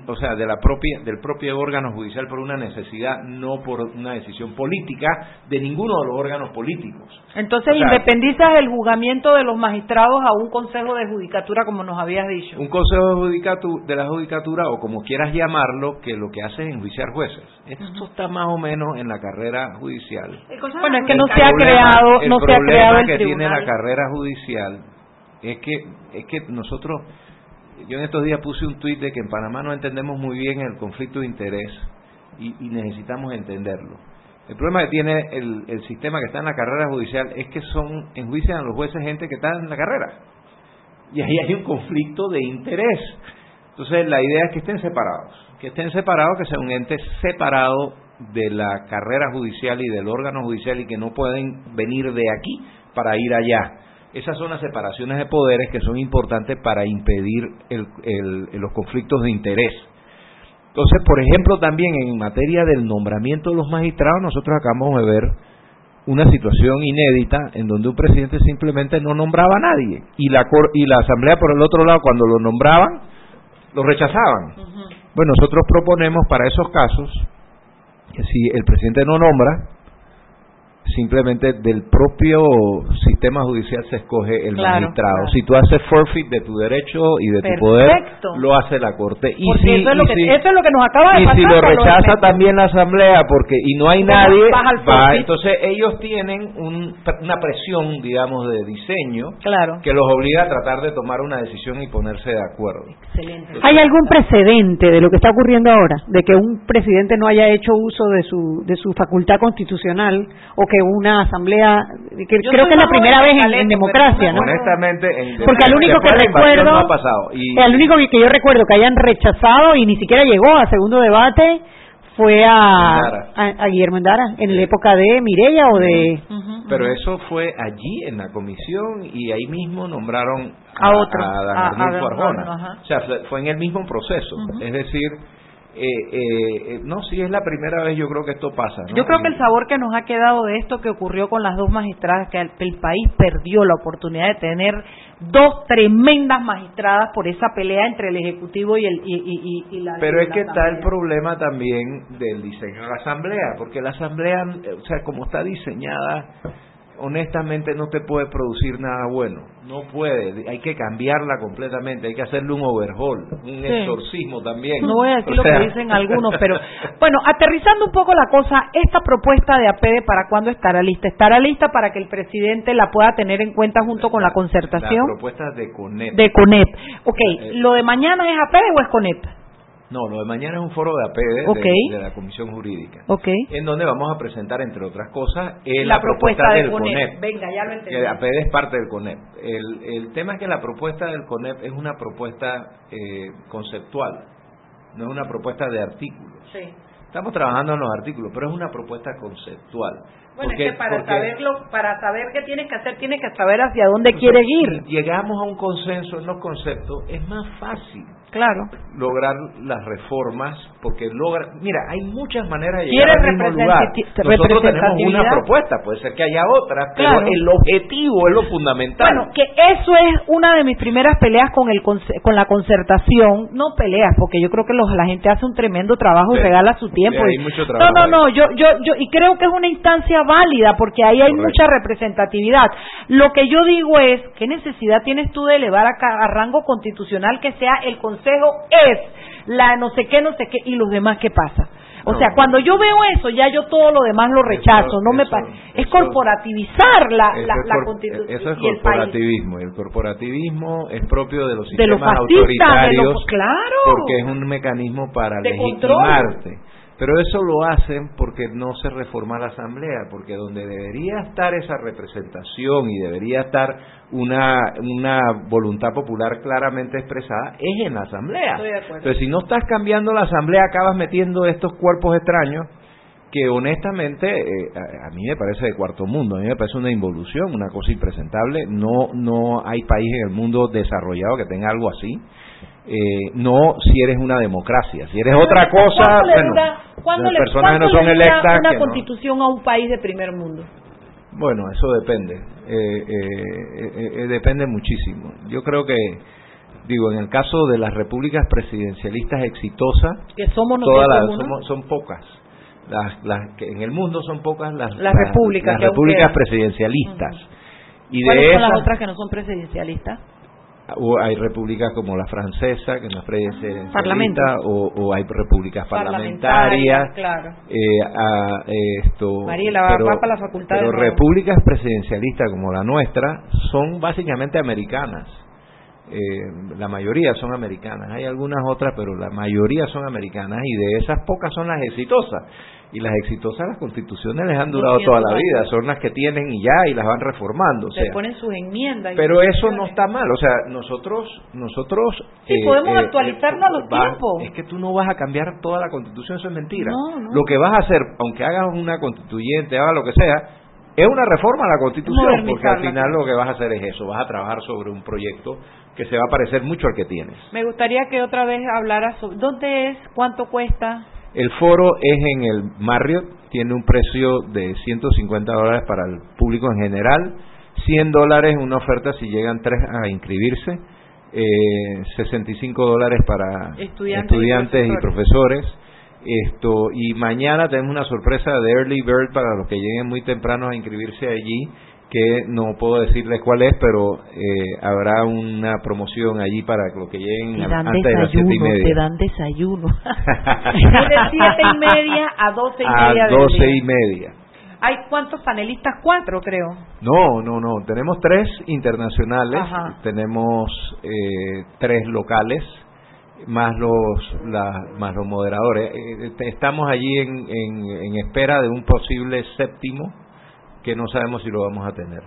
[0.07, 4.11] O sea, de la propia, del propio órgano judicial por una necesidad, no por una
[4.15, 5.07] decisión política
[5.47, 7.07] de ninguno de los órganos políticos.
[7.33, 11.81] Entonces O sea, independizas el juzgamiento de los magistrados a un consejo de judicatura, como
[11.85, 12.59] nos habías dicho.
[12.59, 16.63] Un consejo de, judicatu- de la judicatura, o como quieras llamarlo, que lo que hace
[16.63, 17.43] es enjuiciar jueces.
[17.65, 20.39] Esto está más o menos en la carrera judicial.
[20.79, 23.17] Bueno, es que no se ha creado, el no se ha problema creado el que
[23.17, 24.79] tiene la carrera judicial
[25.41, 25.73] es que
[26.13, 27.01] es que nosotros
[27.87, 30.61] yo en estos días puse un tuit de que en Panamá no entendemos muy bien
[30.61, 31.71] el conflicto de interés
[32.39, 33.97] y, y necesitamos entenderlo.
[34.49, 37.61] El problema que tiene el, el sistema que está en la carrera judicial es que
[37.61, 40.19] son enjuician a los jueces gente que está en la carrera
[41.13, 42.99] y ahí hay un conflicto de interés.
[43.77, 47.93] Entonces la idea es que estén separados, que estén separados, que sea un ente separado
[48.33, 52.59] de la carrera judicial y del órgano judicial y que no pueden venir de aquí
[52.95, 53.73] para ir allá.
[54.15, 59.21] Esas son las separaciones de poderes que son importantes para impedir el- el- los conflictos
[59.21, 59.73] de interés.
[60.69, 65.23] Entonces, por ejemplo, también en materia del nombramiento de los magistrados, nosotros acabamos de ver
[66.07, 70.85] una situación inédita en donde un presidente simplemente no nombraba a nadie y la y
[70.87, 73.01] la asamblea por el otro lado cuando lo nombraban
[73.77, 74.55] lo rechazaban.
[75.13, 77.11] Bueno, nosotros proponemos para esos casos
[78.11, 79.69] que si el presidente no nombra,
[80.95, 82.43] simplemente del propio
[83.03, 85.13] sistema judicial se escoge el Claro, magistrado.
[85.17, 85.27] claro.
[85.33, 87.89] Si tú haces forfeit de tu derecho y de tu poder,
[88.37, 89.33] lo hace la corte.
[89.37, 91.13] Y Porque si, eso, es lo y que, si- eso es lo que nos acaba
[91.13, 91.37] de y pasar.
[91.37, 94.49] si lo rechaza también la asamblea porque y no hay nadie
[94.87, 99.79] va, entonces ellos tienen un- una presión digamos de diseño Claro.
[99.83, 103.53] que los obliga a tratar de tomar una decisión y ponerse de acuerdo Excelente.
[103.63, 105.95] ¿Hay algún precedente de lo que está ocurriendo ahora?
[106.07, 110.63] De que un presidente no haya hecho uso de su, de su facultad constitucional o
[110.65, 111.79] que una asamblea,
[112.27, 114.39] que Yo creo que es la primera vez en, democracia, ¿no?
[114.39, 118.29] honestamente en- Porque al único que recuerdo, no ha pasado y el único que yo
[118.29, 121.61] recuerdo que hayan rechazado y ni siquiera llegó a segundo debate
[122.15, 122.97] fue a,
[123.35, 126.19] a, a Guillermo Endara en la época de Mireya o de
[126.67, 131.57] pero eso fue allí en la comisión y ahí mismo nombraron A otro, a, Dan
[131.57, 132.77] a- Arnulfo Arjona.
[132.81, 134.35] O sea, fue- fue en el mismo proceso.
[134.59, 135.09] Es decir,
[135.79, 138.81] eh, eh, eh, no, sí es la primera vez yo creo que esto pasa.
[138.89, 138.95] ¿no?
[138.95, 141.55] Yo creo que el sabor que nos ha quedado de esto que ocurrió con las
[141.57, 144.73] dos magistradas, que el, el país perdió la oportunidad de tener
[145.19, 149.95] dos tremendas magistradas por esa pelea entre el Ejecutivo y, el, y, y- y- la
[149.99, 153.89] Pero es la que está el problema también del diseño de la asamblea, porque la
[153.91, 156.25] asamblea, eh, o sea, como está diseñada,
[156.99, 162.21] honestamente no te puede producir nada bueno, no puede, hay que cambiarla completamente, hay que
[162.21, 164.81] hacerle un overhaul, un exorcismo también.
[164.81, 166.57] No voy a decir O lo que dicen algunos, pero
[166.99, 171.07] bueno, aterrizando un poco la cosa, esta propuesta de APD, ¿para cuándo estará lista?
[171.07, 174.33] ¿Estará lista para que el presidente la pueda tener en cuenta junto con la la
[174.33, 176.15] concertación propuesta de CONEP.
[176.15, 176.67] de CONEP?
[177.05, 179.36] Ok, Eh, ¿lo de mañana es APD o es CONEP?
[179.89, 181.45] No, lo de mañana es un foro de APD
[181.93, 183.05] de- la Comisión Jurídica,
[183.51, 186.71] en donde vamos a presentar, entre otras cosas, eh, La la, propuesta propuesta, de del
[186.71, 186.93] CONEP.
[186.93, 187.21] CONEP.
[187.21, 187.91] Venga, ya lo entendí.
[187.91, 189.17] Que APD es parte del CONEP.
[189.41, 194.25] El, el tema es que la propuesta del CONEP es una propuesta eh, conceptual,
[194.97, 196.33] no es una propuesta de artículos.
[196.51, 196.59] Sí.
[197.05, 199.93] Estamos trabajando en los artículos, pero es una propuesta conceptual.
[200.35, 203.35] Bueno, Porque- es que para porque saberlo, para saber qué tienes que hacer, tienes que
[203.37, 204.83] saber hacia dónde quieres ir.
[204.83, 208.05] si llegamos a un consenso en los conceptos, es más fácil
[208.37, 208.63] Claro.
[208.97, 213.91] lograr las reformas, porque logra, mira, hay muchas maneras de llegar ¿Quieres al mismo lugar.
[214.23, 217.27] Nosotros tenemos una propuesta, puede ser que haya otra, pero Claro.
[217.27, 219.07] el objetivo es lo fundamental.
[219.15, 223.75] Bueno, que eso es una de mis primeras peleas con el con la concertación, no
[223.77, 226.43] peleas, porque yo creo que los, la gente hace un tremendo trabajo y Sí.
[226.43, 227.19] regala su tiempo.
[227.19, 228.11] Sí, hay Y- mucho no, trabajo no, ahí.
[228.11, 231.43] no, yo, yo, yo, y creo que es una instancia válida, porque ahí hay Correcto.
[231.47, 232.67] mucha representatividad.
[233.09, 235.89] Lo que yo digo es, ¿qué necesidad tienes tú de elevar a,
[236.23, 237.97] a rango constitucional que sea el
[238.27, 238.99] Consejo es
[239.47, 241.69] la no sé qué, no sé qué, y los demás qué pasa?
[242.05, 242.19] O No.
[242.19, 244.87] sea, cuando yo veo eso, ya yo todo lo demás lo rechazo.
[244.87, 245.35] Eso- no me eso-
[245.73, 249.59] es eso- corporativizar la, la, la cor- constitución Eso es y corporativismo.
[249.59, 253.03] El corporativismo es propio de los De los sistemas de autoritarios.
[253.13, 253.75] los- claro.
[253.85, 256.57] Porque es un mecanismo para De legitimarte.
[256.99, 261.77] Pero eso lo hacen porque no se reforma la asamblea, porque donde debería estar esa
[261.77, 263.77] representación y debería estar
[264.11, 268.55] una, una voluntad popular claramente expresada es en la asamblea.
[268.55, 268.97] Estoy de acuerdo.
[268.97, 272.65] Entonces, si no estás cambiando la asamblea, acabas metiendo estos cuerpos extraños
[273.31, 276.77] que honestamente eh, a, a mí me parece de cuarto mundo, a mí me parece
[276.77, 278.65] una involución, una cosa impresentable.
[278.67, 282.19] No no hay país en el mundo desarrollado que tenga algo así.
[282.87, 287.31] Eh, no si eres una democracia, si eres otra cosa, ¿Cuánto le bueno, dura, ¿cuándo
[287.31, 290.63] las le- que no son electas, una no- constitución a un país de primer mundo?
[291.33, 295.31] bueno, eso depende, eh, eh, eh, eh, depende muchísimo.
[295.49, 295.95] Yo creo que,
[296.87, 301.83] digo, en el caso de las repúblicas presidencialistas exitosas, Que somos todas las, somos- son
[301.83, 302.23] pocas.
[302.89, 307.35] Las, las que en el mundo son pocas las, Las repúblicas las repúblicas presidencialistas.
[308.09, 310.19] Y ¿Cuáles de son las esas otras que no son presidencialistas?
[310.95, 314.41] O hay repúblicas como la francesa que no es presidencialista Parlamento.
[314.63, 317.49] o, o hay repúblicas Parlamentarias, parlamentarias claro.
[317.69, 318.63] eh, a-
[319.05, 324.57] esto Mariela, va- va para la facultad pero repúblicas presidencialistas como la nuestra son básicamente
[324.59, 325.27] americanas
[326.09, 330.99] Eh, la mayoría son americanas hay algunas otras pero la mayoría son americanas y de
[331.03, 332.43] esas pocas son las exitosas
[332.93, 336.09] y las exitosas las constituciones les han durado toda la 200 vida son las que
[336.11, 339.13] tienen y ya y las van reformando o Se sea, ponen sus enmiendas.
[339.17, 342.23] pero eso no está mal, o sea, nosotros, nosotros...
[342.47, 344.43] Sí, podemos actualizarnos a los va- tiempos.
[344.43, 346.89] Es que tú no vas a cambiar toda la constitución, eso es mentira.
[346.91, 347.33] No, no.
[347.33, 350.35] Lo que vas a hacer, aunque hagas una constituyente, hagas lo que sea,
[350.95, 353.83] es una reforma a la constitución, porque al final lo que vas a hacer es
[353.93, 355.57] eso, vas a trabajar sobre un proyecto
[355.95, 357.35] que se va a parecer mucho al que tienes.
[357.51, 361.05] Me gustaría que otra vez hablara sobre dónde es, cuánto cuesta.
[361.37, 366.67] El foro es en el Marriott, tiene un precio de 150 dólares para el público
[366.71, 367.35] en general,
[367.85, 370.79] 100 dólares una oferta si llegan tres a inscribirse
[371.33, 375.65] eh, 65 dólares para Estudiantes y estudiantes y profesores.
[376.25, 380.69] Esto y mañana tenemos una sorpresa de Early Bird para los que lleguen muy temprano
[380.69, 381.69] a inscribirse allí
[382.09, 387.17] que no puedo decirles cuál es, pero eh, habrá una promoción allí para los que
[387.17, 388.95] lleguen Te dan antes de las siete y desayuno, te media.
[388.95, 389.87] dan desayuno.
[391.09, 393.25] de siete y media a doce y A media.
[393.25, 394.33] del doce y media.
[394.79, 395.95] ¿Hay cuántos panelistas?
[396.03, 396.67] Cuatro, creo.
[397.01, 397.83] No, no, no.
[397.85, 399.97] Tenemos tres internacionales, Ajá.
[400.03, 400.69] tenemos
[401.03, 402.63] eh, tres locales,
[403.47, 405.91] más los la- más los moderadores.
[405.95, 410.13] Eh, te- estamos allí en, en, en espera de un posible séptimo
[410.87, 412.21] que no sabemos si lo vamos a tener.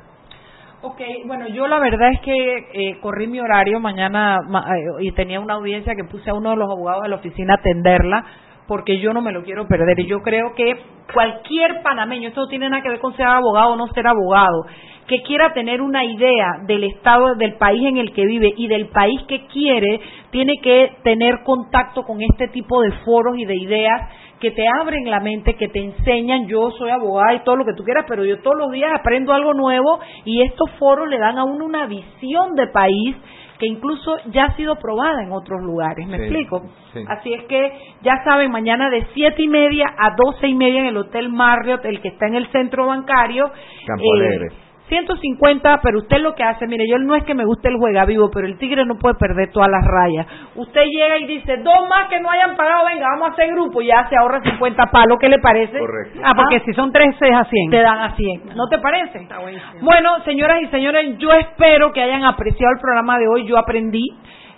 [0.82, 5.12] Ok, bueno, yo la verdad es que eh, corrí mi horario mañana ma- eh, y
[5.12, 8.24] tenía una audiencia que puse a uno de los abogados de la oficina a atenderla
[8.66, 10.74] porque yo no me lo quiero perder y yo creo que
[11.12, 14.64] cualquier panameño, esto no tiene nada que ver con ser abogado o no ser abogado,
[15.08, 18.88] que quiera tener una idea del estado del país en el que vive y del
[18.88, 20.00] país que quiere,
[20.30, 24.02] tiene que tener contacto con este tipo de foros y de ideas
[24.40, 27.74] que te abren la mente, que te enseñan, yo soy abogada y todo lo que
[27.74, 31.38] tú quieras, pero yo todos los días aprendo algo nuevo y estos foros le dan
[31.38, 33.16] a uno una visión de país
[33.58, 36.62] que incluso ya ha sido probada en otros lugares, ¿me Sí, explico?
[36.94, 37.04] sí.
[37.06, 40.86] Así es que ya saben, mañana de siete y media a doce y media en
[40.86, 43.44] el Hotel Marriott, el que está en el centro bancario.
[43.86, 44.46] Campo eh, Alegre.
[44.90, 48.04] 150, pero usted lo que hace, mire, yo no es que me guste el juega
[48.04, 50.26] vivo, pero el tigre no puede perder todas las rayas.
[50.56, 53.80] Usted llega y dice, dos más que no hayan pagado, venga, vamos a hacer grupo,
[53.80, 55.78] y ya se ahorra 50 palos, ¿qué le parece?
[55.78, 56.20] Correcto.
[56.22, 57.70] Ah, porque si son tres, es a 100.
[57.70, 59.18] Te dan a 100, ¿no te parece?
[59.18, 59.80] Está buenísimo.
[59.80, 63.46] Bueno, señoras y señores, yo espero que hayan apreciado el programa de hoy.
[63.46, 64.04] Yo aprendí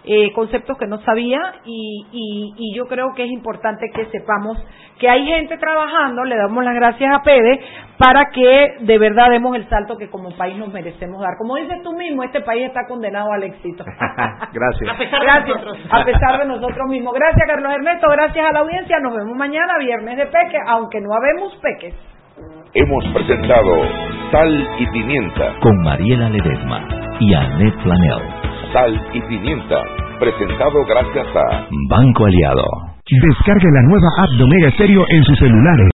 [0.05, 4.59] eh, conceptos que no sabía y, y, y yo creo que es importante que sepamos
[4.99, 7.61] que hay gente trabajando, le damos las gracias a Pede,
[7.99, 11.37] para que de verdad demos el salto que como país nos merecemos dar.
[11.39, 13.85] Como dices tú mismo, este país está condenado al éxito.
[14.53, 14.91] Gracias.
[14.95, 15.79] A pesar de Gracias, nosotros.
[15.91, 17.15] a pesar de nosotros mismos.
[17.15, 18.07] Gracias, Carlos Ernesto.
[18.11, 18.99] Gracias a la audiencia.
[19.01, 21.95] Nos vemos mañana, viernes de Peque, aunque no habemos peques.
[22.75, 23.83] Hemos presentado
[24.31, 25.55] Sal y Pimienta.
[25.61, 26.87] Con Mariela Ledesma
[27.19, 28.52] y Annette Flanell.
[28.73, 29.83] Sal y Pimienta.
[30.19, 32.65] Presentado gracias a Banco Aliado.
[33.05, 35.89] Descargue la nueva app de Omega Stereo en sus celulares.